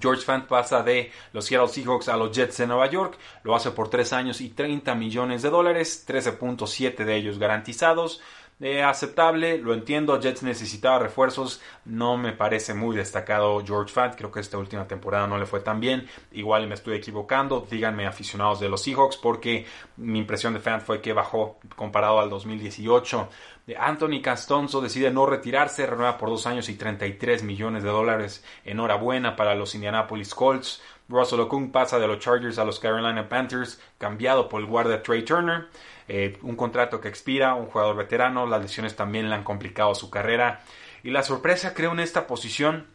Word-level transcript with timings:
George 0.01 0.23
Fant 0.23 0.47
pasa 0.47 0.81
de 0.81 1.11
los 1.33 1.45
Seattle 1.45 1.67
Seahawks 1.67 2.09
a 2.09 2.17
los 2.17 2.35
Jets 2.35 2.57
de 2.57 2.67
Nueva 2.67 2.87
York, 2.87 3.19
lo 3.43 3.53
hace 3.53 3.69
por 3.69 3.89
3 3.89 4.13
años 4.13 4.41
y 4.41 4.49
30 4.49 4.95
millones 4.95 5.43
de 5.43 5.49
dólares, 5.51 6.05
13.7 6.07 7.03
de 7.03 7.15
ellos 7.15 7.37
garantizados. 7.37 8.19
Eh, 8.61 8.83
aceptable, 8.83 9.57
lo 9.57 9.73
entiendo, 9.73 10.19
Jets 10.19 10.43
necesitaba 10.43 10.99
refuerzos, 10.99 11.61
no 11.85 12.17
me 12.17 12.33
parece 12.33 12.73
muy 12.73 12.93
destacado 12.93 13.63
George 13.65 13.93
Fant, 13.93 14.15
creo 14.15 14.33
que 14.33 14.41
esta 14.41 14.57
última 14.57 14.85
temporada 14.85 15.27
no 15.27 15.37
le 15.37 15.45
fue 15.45 15.61
tan 15.61 15.79
bien, 15.79 16.09
igual 16.33 16.67
me 16.67 16.75
estoy 16.75 16.97
equivocando, 16.97 17.65
díganme 17.71 18.05
aficionados 18.05 18.59
de 18.59 18.67
los 18.67 18.83
Seahawks 18.83 19.15
porque 19.15 19.65
mi 19.95 20.19
impresión 20.19 20.53
de 20.53 20.59
Fant 20.59 20.83
fue 20.83 20.99
que 20.99 21.13
bajó 21.13 21.57
comparado 21.77 22.19
al 22.19 22.29
2018. 22.29 23.29
Anthony 23.77 24.21
Castonzo 24.21 24.81
decide 24.81 25.11
no 25.11 25.25
retirarse, 25.25 25.85
renueva 25.85 26.17
por 26.17 26.29
dos 26.29 26.45
años 26.47 26.67
y 26.69 26.75
33 26.75 27.43
millones 27.43 27.83
de 27.83 27.89
dólares. 27.89 28.43
Enhorabuena 28.65 29.35
para 29.35 29.55
los 29.55 29.75
Indianapolis 29.75 30.33
Colts. 30.33 30.81
Russell 31.07 31.39
Okung 31.41 31.71
pasa 31.71 31.99
de 31.99 32.07
los 32.07 32.19
Chargers 32.19 32.59
a 32.59 32.65
los 32.65 32.79
Carolina 32.79 33.29
Panthers, 33.29 33.81
cambiado 33.97 34.49
por 34.49 34.61
el 34.61 34.67
guardia 34.67 35.01
Trey 35.01 35.23
Turner. 35.23 35.67
Eh, 36.09 36.37
un 36.41 36.55
contrato 36.55 36.99
que 36.99 37.07
expira, 37.07 37.53
un 37.53 37.67
jugador 37.67 37.95
veterano, 37.95 38.47
las 38.47 38.61
lesiones 38.61 38.95
también 38.95 39.29
le 39.29 39.35
han 39.35 39.43
complicado 39.43 39.93
su 39.95 40.09
carrera. 40.09 40.61
Y 41.03 41.11
la 41.11 41.23
sorpresa 41.23 41.73
creo 41.73 41.91
en 41.91 41.99
esta 41.99 42.27
posición 42.27 42.87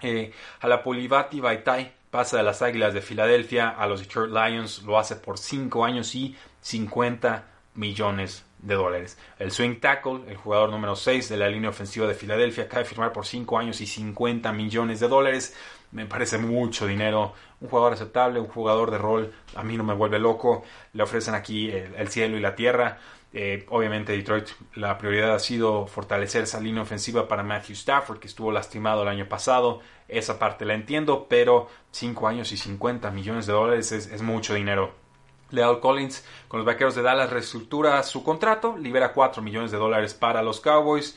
eh, 0.00 0.32
a 0.60 0.66
la 0.68 0.82
Polivati 0.82 1.38
Baitai 1.40 1.92
pasa 2.10 2.36
de 2.36 2.42
las 2.42 2.60
Águilas 2.60 2.92
de 2.92 3.00
Filadelfia 3.00 3.70
a 3.70 3.86
los 3.86 4.00
Detroit 4.00 4.32
Lions, 4.32 4.82
lo 4.82 4.98
hace 4.98 5.16
por 5.16 5.38
5 5.38 5.84
años 5.84 6.14
y 6.14 6.36
50 6.60 7.46
millones 7.74 8.44
de 8.58 8.74
dólares. 8.74 9.18
El 9.38 9.50
swing 9.50 9.80
tackle, 9.80 10.20
el 10.28 10.36
jugador 10.36 10.70
número 10.70 10.94
6 10.94 11.28
de 11.28 11.36
la 11.36 11.48
línea 11.48 11.70
ofensiva 11.70 12.06
de 12.06 12.14
Filadelfia, 12.14 12.64
acaba 12.64 12.82
de 12.82 12.88
firmar 12.88 13.12
por 13.12 13.26
5 13.26 13.58
años 13.58 13.80
y 13.80 13.86
50 13.86 14.52
millones 14.52 15.00
de 15.00 15.08
dólares. 15.08 15.56
Me 15.92 16.06
parece 16.06 16.38
mucho 16.38 16.86
dinero. 16.86 17.34
Un 17.60 17.68
jugador 17.68 17.92
aceptable, 17.92 18.40
un 18.40 18.48
jugador 18.48 18.90
de 18.90 18.98
rol, 18.98 19.32
a 19.54 19.62
mí 19.62 19.76
no 19.76 19.84
me 19.84 19.94
vuelve 19.94 20.18
loco. 20.18 20.64
Le 20.92 21.02
ofrecen 21.02 21.34
aquí 21.34 21.70
el, 21.70 22.08
cielo 22.08 22.36
y 22.36 22.40
la 22.40 22.54
tierra. 22.54 22.98
Eh, 23.34 23.64
obviamente 23.70 24.12
Detroit 24.12 24.48
la 24.74 24.98
prioridad 24.98 25.34
ha 25.34 25.38
sido 25.38 25.86
fortalecer 25.86 26.42
esa 26.42 26.60
línea 26.60 26.82
ofensiva 26.82 27.28
para 27.28 27.42
Matthew 27.42 27.74
Stafford 27.74 28.18
que 28.18 28.26
estuvo 28.26 28.50
lastimado 28.52 29.02
el 29.02 29.08
año 29.08 29.28
pasado. 29.28 29.80
Esa 30.08 30.38
parte 30.38 30.64
la 30.64 30.74
entiendo, 30.74 31.26
pero 31.28 31.68
5 31.92 32.28
años 32.28 32.52
y 32.52 32.56
50 32.56 33.10
millones 33.10 33.46
de 33.46 33.52
dólares 33.52 33.92
es 33.92 34.22
mucho 34.22 34.54
dinero. 34.54 35.02
Leal 35.52 35.80
Collins 35.80 36.24
con 36.48 36.58
los 36.58 36.66
Vaqueros 36.66 36.94
de 36.94 37.02
Dallas 37.02 37.30
reestructura 37.30 38.02
su 38.02 38.24
contrato, 38.24 38.76
libera 38.76 39.12
4 39.12 39.42
millones 39.42 39.70
de 39.70 39.78
dólares 39.78 40.14
para 40.14 40.42
los 40.42 40.60
Cowboys. 40.60 41.16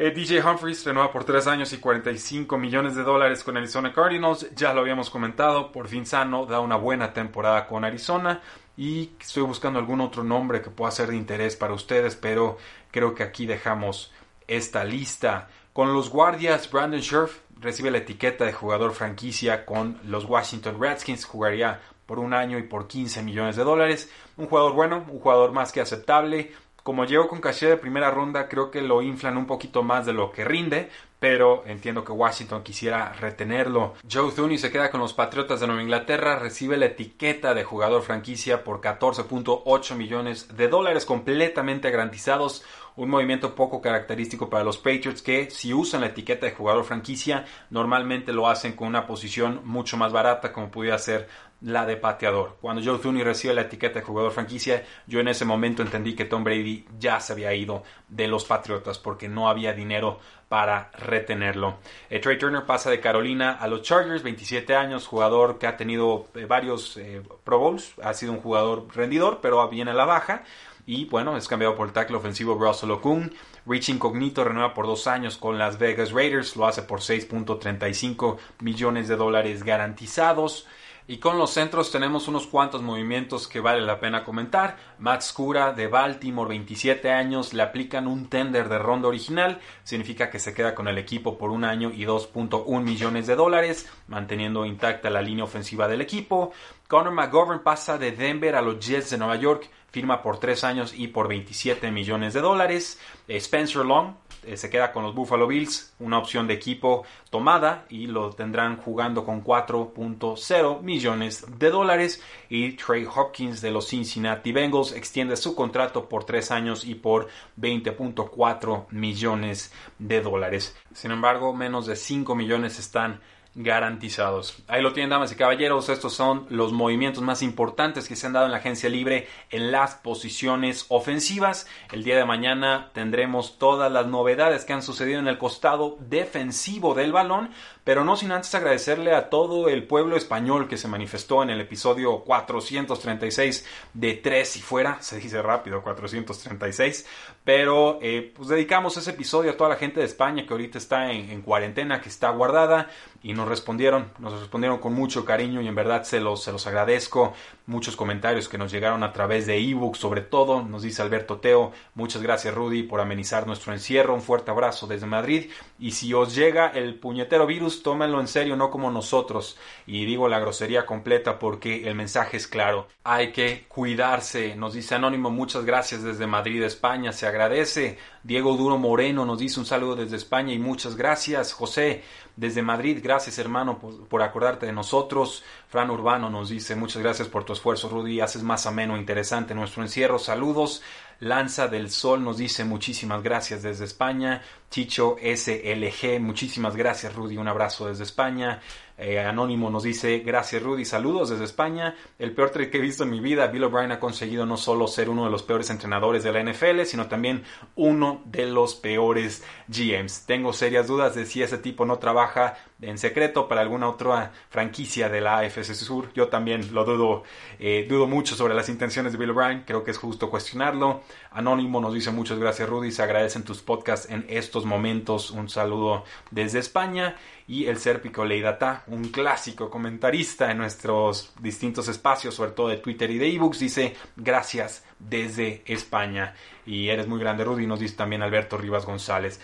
Eh, 0.00 0.12
DJ 0.12 0.40
Humphries 0.44 0.84
renueva 0.84 1.10
por 1.10 1.24
3 1.24 1.48
años 1.48 1.72
y 1.72 1.78
45 1.78 2.56
millones 2.56 2.94
de 2.94 3.02
dólares 3.02 3.42
con 3.42 3.56
Arizona 3.56 3.92
Cardinals. 3.92 4.48
Ya 4.54 4.72
lo 4.72 4.82
habíamos 4.82 5.10
comentado, 5.10 5.72
por 5.72 5.88
fin 5.88 6.06
sano, 6.06 6.46
da 6.46 6.60
una 6.60 6.76
buena 6.76 7.12
temporada 7.12 7.66
con 7.66 7.84
Arizona. 7.84 8.40
Y 8.76 9.10
estoy 9.20 9.42
buscando 9.42 9.80
algún 9.80 10.00
otro 10.00 10.22
nombre 10.22 10.62
que 10.62 10.70
pueda 10.70 10.92
ser 10.92 11.08
de 11.08 11.16
interés 11.16 11.56
para 11.56 11.74
ustedes, 11.74 12.14
pero 12.14 12.58
creo 12.92 13.12
que 13.16 13.24
aquí 13.24 13.44
dejamos 13.44 14.12
esta 14.46 14.84
lista. 14.84 15.48
Con 15.72 15.92
los 15.92 16.10
guardias, 16.10 16.70
Brandon 16.70 17.02
Scherf 17.02 17.40
recibe 17.60 17.90
la 17.90 17.98
etiqueta 17.98 18.44
de 18.44 18.52
jugador 18.52 18.92
franquicia 18.92 19.66
con 19.66 19.98
los 20.04 20.26
Washington 20.26 20.80
Redskins. 20.80 21.24
Jugaría 21.24 21.80
por 22.06 22.20
un 22.20 22.34
año 22.34 22.56
y 22.56 22.62
por 22.62 22.86
15 22.86 23.24
millones 23.24 23.56
de 23.56 23.64
dólares. 23.64 24.08
Un 24.36 24.46
jugador 24.46 24.74
bueno, 24.74 25.04
un 25.10 25.18
jugador 25.18 25.50
más 25.50 25.72
que 25.72 25.80
aceptable. 25.80 26.52
Como 26.82 27.04
llegó 27.04 27.28
con 27.28 27.40
caché 27.40 27.66
de 27.66 27.76
primera 27.76 28.10
ronda, 28.10 28.48
creo 28.48 28.70
que 28.70 28.80
lo 28.80 29.02
inflan 29.02 29.36
un 29.36 29.46
poquito 29.46 29.82
más 29.82 30.06
de 30.06 30.12
lo 30.12 30.32
que 30.32 30.44
rinde, 30.44 30.88
pero 31.18 31.64
entiendo 31.66 32.04
que 32.04 32.12
Washington 32.12 32.62
quisiera 32.62 33.12
retenerlo. 33.12 33.94
Joe 34.10 34.32
Thuney 34.32 34.58
se 34.58 34.70
queda 34.70 34.90
con 34.90 35.00
los 35.00 35.12
Patriotas 35.12 35.60
de 35.60 35.66
Nueva 35.66 35.82
Inglaterra, 35.82 36.38
recibe 36.38 36.76
la 36.76 36.86
etiqueta 36.86 37.54
de 37.54 37.64
jugador 37.64 38.02
franquicia 38.02 38.64
por 38.64 38.80
14.8 38.80 39.96
millones 39.96 40.56
de 40.56 40.68
dólares 40.68 41.04
completamente 41.04 41.90
garantizados 41.90 42.64
un 42.98 43.10
movimiento 43.10 43.54
poco 43.54 43.80
característico 43.80 44.50
para 44.50 44.64
los 44.64 44.76
Patriots 44.76 45.22
que 45.22 45.50
si 45.50 45.72
usan 45.72 46.00
la 46.00 46.08
etiqueta 46.08 46.46
de 46.46 46.52
jugador 46.52 46.84
franquicia 46.84 47.44
normalmente 47.70 48.32
lo 48.32 48.48
hacen 48.48 48.72
con 48.72 48.88
una 48.88 49.06
posición 49.06 49.60
mucho 49.64 49.96
más 49.96 50.12
barata 50.12 50.52
como 50.52 50.70
pudiera 50.70 50.98
ser 50.98 51.28
la 51.60 51.86
de 51.86 51.96
pateador. 51.96 52.56
Cuando 52.60 52.82
Joe 52.82 52.98
Thuney 52.98 53.22
recibe 53.22 53.54
la 53.54 53.62
etiqueta 53.62 53.98
de 53.98 54.04
jugador 54.04 54.32
franquicia, 54.32 54.84
yo 55.06 55.20
en 55.20 55.28
ese 55.28 55.44
momento 55.44 55.82
entendí 55.82 56.14
que 56.14 56.24
Tom 56.24 56.44
Brady 56.44 56.86
ya 56.98 57.20
se 57.20 57.32
había 57.32 57.52
ido 57.54 57.82
de 58.08 58.28
los 58.28 58.44
Patriotas 58.44 58.98
porque 58.98 59.28
no 59.28 59.48
había 59.48 59.72
dinero 59.72 60.20
para 60.48 60.90
retenerlo. 60.92 61.78
Eh, 62.08 62.20
Trey 62.20 62.38
Turner 62.38 62.64
pasa 62.64 62.90
de 62.90 63.00
Carolina 63.00 63.52
a 63.52 63.66
los 63.68 63.82
Chargers, 63.82 64.22
27 64.22 64.74
años, 64.74 65.06
jugador 65.06 65.58
que 65.58 65.66
ha 65.66 65.76
tenido 65.76 66.28
eh, 66.34 66.46
varios 66.46 66.96
eh, 66.96 67.22
Pro 67.44 67.58
Bowls, 67.58 67.94
ha 68.02 68.14
sido 68.14 68.32
un 68.32 68.40
jugador 68.40 68.86
rendidor, 68.94 69.40
pero 69.42 69.68
viene 69.68 69.90
a 69.90 69.94
la 69.94 70.04
baja. 70.04 70.44
Y 70.86 71.04
bueno, 71.04 71.36
es 71.36 71.46
cambiado 71.48 71.74
por 71.74 71.86
el 71.86 71.92
tackle 71.92 72.16
ofensivo 72.16 72.54
Russell 72.54 72.92
Okung. 72.92 73.30
Rich 73.66 73.90
Incognito 73.90 74.42
renueva 74.42 74.72
por 74.72 74.86
dos 74.86 75.06
años 75.06 75.36
con 75.36 75.58
las 75.58 75.78
Vegas 75.78 76.12
Raiders, 76.12 76.56
lo 76.56 76.66
hace 76.66 76.80
por 76.80 77.00
6.35 77.00 78.38
millones 78.60 79.06
de 79.06 79.16
dólares 79.16 79.64
garantizados. 79.64 80.66
Y 81.10 81.16
con 81.16 81.38
los 81.38 81.52
centros 81.52 81.90
tenemos 81.90 82.28
unos 82.28 82.46
cuantos 82.46 82.82
movimientos 82.82 83.48
que 83.48 83.60
vale 83.60 83.80
la 83.80 83.98
pena 83.98 84.24
comentar. 84.24 84.76
Matt 84.98 85.22
Scura 85.22 85.72
de 85.72 85.86
Baltimore, 85.86 86.50
27 86.50 87.10
años, 87.10 87.54
le 87.54 87.62
aplican 87.62 88.06
un 88.06 88.28
tender 88.28 88.68
de 88.68 88.78
ronda 88.78 89.08
original. 89.08 89.58
Significa 89.84 90.28
que 90.28 90.38
se 90.38 90.52
queda 90.52 90.74
con 90.74 90.86
el 90.86 90.98
equipo 90.98 91.38
por 91.38 91.48
un 91.48 91.64
año 91.64 91.90
y 91.90 92.04
2.1 92.04 92.82
millones 92.82 93.26
de 93.26 93.36
dólares, 93.36 93.90
manteniendo 94.06 94.66
intacta 94.66 95.08
la 95.08 95.22
línea 95.22 95.44
ofensiva 95.44 95.88
del 95.88 96.02
equipo. 96.02 96.52
Connor 96.88 97.14
McGovern 97.14 97.62
pasa 97.62 97.96
de 97.96 98.12
Denver 98.12 98.54
a 98.54 98.60
los 98.60 98.78
Jets 98.78 99.08
de 99.08 99.16
Nueva 99.16 99.36
York 99.36 99.70
firma 99.90 100.22
por 100.22 100.38
3 100.38 100.64
años 100.64 100.94
y 100.94 101.08
por 101.08 101.28
27 101.28 101.90
millones 101.90 102.34
de 102.34 102.40
dólares. 102.42 103.00
Eh, 103.26 103.38
Spencer 103.38 103.84
Long 103.84 104.12
se 104.56 104.70
queda 104.70 104.92
con 104.92 105.02
los 105.02 105.14
Buffalo 105.14 105.46
Bills, 105.46 105.94
una 105.98 106.18
opción 106.18 106.46
de 106.46 106.54
equipo 106.54 107.04
tomada 107.30 107.84
y 107.88 108.06
lo 108.06 108.30
tendrán 108.30 108.76
jugando 108.76 109.24
con 109.24 109.44
4.0 109.44 110.80
millones 110.82 111.46
de 111.58 111.70
dólares. 111.70 112.22
Y 112.48 112.72
Trey 112.72 113.06
Hopkins 113.12 113.60
de 113.60 113.70
los 113.70 113.88
Cincinnati 113.88 114.52
Bengals 114.52 114.92
extiende 114.92 115.36
su 115.36 115.54
contrato 115.54 116.08
por 116.08 116.24
3 116.24 116.50
años 116.50 116.84
y 116.84 116.94
por 116.94 117.28
20.4 117.60 118.86
millones 118.90 119.72
de 119.98 120.20
dólares. 120.20 120.76
Sin 120.92 121.10
embargo, 121.10 121.54
menos 121.54 121.86
de 121.86 121.96
5 121.96 122.34
millones 122.34 122.78
están 122.78 123.20
garantizados. 123.60 124.62
Ahí 124.68 124.80
lo 124.82 124.92
tienen, 124.92 125.10
damas 125.10 125.32
y 125.32 125.34
caballeros. 125.34 125.88
Estos 125.88 126.14
son 126.14 126.46
los 126.48 126.72
movimientos 126.72 127.24
más 127.24 127.42
importantes 127.42 128.08
que 128.08 128.14
se 128.14 128.26
han 128.26 128.32
dado 128.32 128.46
en 128.46 128.52
la 128.52 128.58
agencia 128.58 128.88
libre 128.88 129.26
en 129.50 129.72
las 129.72 129.96
posiciones 129.96 130.86
ofensivas. 130.88 131.66
El 131.90 132.04
día 132.04 132.16
de 132.16 132.24
mañana 132.24 132.90
tendremos 132.94 133.58
todas 133.58 133.90
las 133.90 134.06
novedades 134.06 134.64
que 134.64 134.74
han 134.74 134.82
sucedido 134.82 135.18
en 135.18 135.26
el 135.26 135.38
costado 135.38 135.98
defensivo 136.00 136.94
del 136.94 137.10
balón, 137.10 137.50
pero 137.88 138.04
no 138.04 138.16
sin 138.16 138.32
antes 138.32 138.54
agradecerle 138.54 139.14
a 139.14 139.30
todo 139.30 139.70
el 139.70 139.84
pueblo 139.84 140.18
español 140.18 140.68
que 140.68 140.76
se 140.76 140.88
manifestó 140.88 141.42
en 141.42 141.48
el 141.48 141.62
episodio 141.62 142.18
436 142.18 143.64
de 143.94 144.12
Tres 144.12 144.58
y 144.58 144.60
Fuera. 144.60 145.00
Se 145.00 145.16
dice 145.16 145.40
rápido, 145.40 145.82
436. 145.82 147.06
Pero 147.44 147.98
eh, 148.02 148.30
pues 148.36 148.50
dedicamos 148.50 148.98
ese 148.98 149.12
episodio 149.12 149.52
a 149.52 149.56
toda 149.56 149.70
la 149.70 149.76
gente 149.76 150.00
de 150.00 150.06
España 150.06 150.44
que 150.46 150.52
ahorita 150.52 150.76
está 150.76 151.10
en, 151.10 151.30
en 151.30 151.40
cuarentena, 151.40 152.02
que 152.02 152.10
está 152.10 152.28
guardada 152.28 152.90
y 153.22 153.32
nos 153.32 153.48
respondieron, 153.48 154.12
nos 154.18 154.38
respondieron 154.38 154.78
con 154.78 154.92
mucho 154.92 155.24
cariño 155.24 155.62
y 155.62 155.66
en 155.66 155.74
verdad 155.74 156.04
se 156.04 156.20
los, 156.20 156.44
se 156.44 156.52
los 156.52 156.66
agradezco. 156.66 157.32
Muchos 157.64 157.96
comentarios 157.96 158.48
que 158.48 158.58
nos 158.58 158.70
llegaron 158.70 159.02
a 159.02 159.12
través 159.12 159.46
de 159.46 159.56
ebook, 159.58 159.96
sobre 159.96 160.20
todo, 160.20 160.62
nos 160.62 160.82
dice 160.82 161.02
Alberto 161.02 161.38
Teo. 161.38 161.72
Muchas 161.94 162.22
gracias, 162.22 162.54
Rudy, 162.54 162.82
por 162.82 163.00
amenizar 163.00 163.46
nuestro 163.46 163.72
encierro. 163.72 164.14
Un 164.14 164.22
fuerte 164.22 164.50
abrazo 164.50 164.86
desde 164.86 165.06
Madrid. 165.06 165.50
Y 165.78 165.92
si 165.92 166.12
os 166.12 166.34
llega 166.34 166.68
el 166.68 166.94
puñetero 166.94 167.46
virus, 167.46 167.77
tómenlo 167.82 168.20
en 168.20 168.28
serio, 168.28 168.56
no 168.56 168.70
como 168.70 168.90
nosotros. 168.90 169.56
Y 169.86 170.04
digo 170.04 170.28
la 170.28 170.38
grosería 170.38 170.86
completa 170.86 171.38
porque 171.38 171.88
el 171.88 171.94
mensaje 171.94 172.36
es 172.36 172.46
claro. 172.46 172.88
Hay 173.04 173.32
que 173.32 173.66
cuidarse, 173.68 174.54
nos 174.56 174.74
dice 174.74 174.94
Anónimo. 174.94 175.30
Muchas 175.30 175.64
gracias 175.64 176.02
desde 176.02 176.26
Madrid, 176.26 176.62
España. 176.62 177.12
Se 177.12 177.26
agradece. 177.26 177.98
Diego 178.22 178.56
Duro 178.56 178.78
Moreno 178.78 179.24
nos 179.24 179.38
dice 179.38 179.60
un 179.60 179.66
saludo 179.66 179.96
desde 179.96 180.16
España 180.16 180.52
y 180.52 180.58
muchas 180.58 180.96
gracias. 180.96 181.52
José, 181.52 182.02
desde 182.36 182.62
Madrid, 182.62 183.00
gracias 183.02 183.38
hermano 183.38 183.78
por, 183.78 184.22
acordarte 184.22 184.66
de 184.66 184.72
nosotros. 184.72 185.42
Fran 185.68 185.90
Urbano 185.90 186.30
nos 186.30 186.50
dice 186.50 186.76
muchas 186.76 187.02
gracias 187.02 187.26
por 187.28 187.44
tu 187.44 187.52
esfuerzo, 187.52 187.88
Rudy. 187.88 188.20
Haces 188.20 188.42
más 188.42 188.66
ameno 188.66 188.96
e 188.96 189.00
interesante 189.00 189.54
nuestro 189.54 189.82
encierro. 189.82 190.18
Saludos. 190.18 190.82
Lanza 191.20 191.66
del 191.66 191.90
Sol 191.90 192.22
nos 192.22 192.38
dice 192.38 192.64
muchísimas 192.64 193.22
gracias 193.22 193.62
desde 193.62 193.84
España. 193.84 194.42
Chicho 194.70 195.16
SLG, 195.20 196.20
muchísimas 196.20 196.76
gracias 196.76 197.14
Rudy, 197.14 197.36
un 197.36 197.48
abrazo 197.48 197.88
desde 197.88 198.04
España. 198.04 198.60
Eh, 198.98 199.20
Anónimo 199.20 199.70
nos 199.70 199.84
dice, 199.84 200.18
gracias 200.18 200.60
Rudy, 200.60 200.84
saludos 200.84 201.30
desde 201.30 201.44
España. 201.44 201.94
El 202.18 202.32
peor 202.32 202.50
trade 202.50 202.68
que 202.68 202.78
he 202.78 202.80
visto 202.80 203.04
en 203.04 203.10
mi 203.10 203.20
vida, 203.20 203.46
Bill 203.46 203.64
O'Brien 203.64 203.92
ha 203.92 204.00
conseguido 204.00 204.44
no 204.44 204.56
solo 204.56 204.88
ser 204.88 205.08
uno 205.08 205.24
de 205.24 205.30
los 205.30 205.44
peores 205.44 205.70
entrenadores 205.70 206.24
de 206.24 206.32
la 206.32 206.42
NFL, 206.42 206.82
sino 206.82 207.06
también 207.06 207.44
uno 207.76 208.22
de 208.24 208.46
los 208.46 208.74
peores 208.74 209.44
GMs. 209.68 210.26
Tengo 210.26 210.52
serias 210.52 210.88
dudas 210.88 211.14
de 211.14 211.26
si 211.26 211.42
ese 211.42 211.58
tipo 211.58 211.84
no 211.84 211.98
trabaja 211.98 212.56
en 212.80 212.98
secreto 212.98 213.48
para 213.48 213.60
alguna 213.60 213.88
otra 213.88 214.32
franquicia 214.50 215.08
de 215.08 215.20
la 215.20 215.38
AFC 215.38 215.74
Sur. 215.74 216.12
Yo 216.14 216.28
también 216.28 216.74
lo 216.74 216.84
dudo, 216.84 217.22
eh, 217.60 217.86
dudo 217.88 218.06
mucho 218.08 218.34
sobre 218.34 218.54
las 218.54 218.68
intenciones 218.68 219.12
de 219.12 219.18
Bill 219.18 219.30
O'Brien, 219.30 219.64
creo 219.64 219.84
que 219.84 219.92
es 219.92 219.98
justo 219.98 220.28
cuestionarlo. 220.28 221.02
Anónimo 221.30 221.80
nos 221.80 221.94
dice 221.94 222.10
muchas 222.10 222.38
gracias 222.38 222.68
Rudy, 222.68 222.90
se 222.90 223.02
agradecen 223.02 223.44
tus 223.44 223.62
podcasts 223.62 224.10
en 224.10 224.26
estos 224.28 224.64
momentos. 224.64 225.30
Un 225.30 225.48
saludo 225.48 226.04
desde 226.30 226.58
España 226.58 227.16
y 227.48 227.64
el 227.66 227.78
Serpico 227.78 228.26
Leidata, 228.26 228.84
un 228.88 229.08
clásico 229.08 229.70
comentarista 229.70 230.50
en 230.50 230.58
nuestros 230.58 231.32
distintos 231.40 231.88
espacios, 231.88 232.34
sobre 232.34 232.50
todo 232.50 232.68
de 232.68 232.76
Twitter 232.76 233.10
y 233.10 233.16
de 233.16 233.26
ebooks, 233.34 233.58
dice 233.58 233.96
gracias 234.16 234.84
desde 234.98 235.62
España. 235.64 236.34
Y 236.66 236.90
eres 236.90 237.08
muy 237.08 237.18
grande, 237.18 237.44
Rudy, 237.44 237.66
nos 237.66 237.80
dice 237.80 237.96
también 237.96 238.22
Alberto 238.22 238.58
Rivas 238.58 238.84
González. 238.84 239.40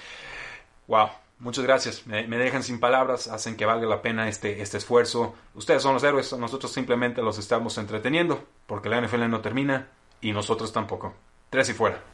Wow, 0.86 1.08
muchas 1.38 1.64
gracias. 1.64 2.06
Me, 2.06 2.26
dejan 2.26 2.62
sin 2.62 2.78
palabras, 2.78 3.26
hacen 3.28 3.56
que 3.56 3.64
valga 3.64 3.86
la 3.86 4.02
pena 4.02 4.28
este, 4.28 4.60
este 4.60 4.76
esfuerzo. 4.76 5.34
Ustedes 5.54 5.82
son 5.82 5.94
los 5.94 6.04
héroes, 6.04 6.30
nosotros 6.34 6.70
simplemente 6.72 7.22
los 7.22 7.38
estamos 7.38 7.78
entreteniendo, 7.78 8.44
porque 8.66 8.90
la 8.90 9.00
NFL 9.00 9.30
no 9.30 9.40
termina 9.40 9.88
y 10.20 10.32
nosotros 10.32 10.74
tampoco. 10.74 11.14
Tres 11.48 11.70
y 11.70 11.72
fuera. 11.72 12.13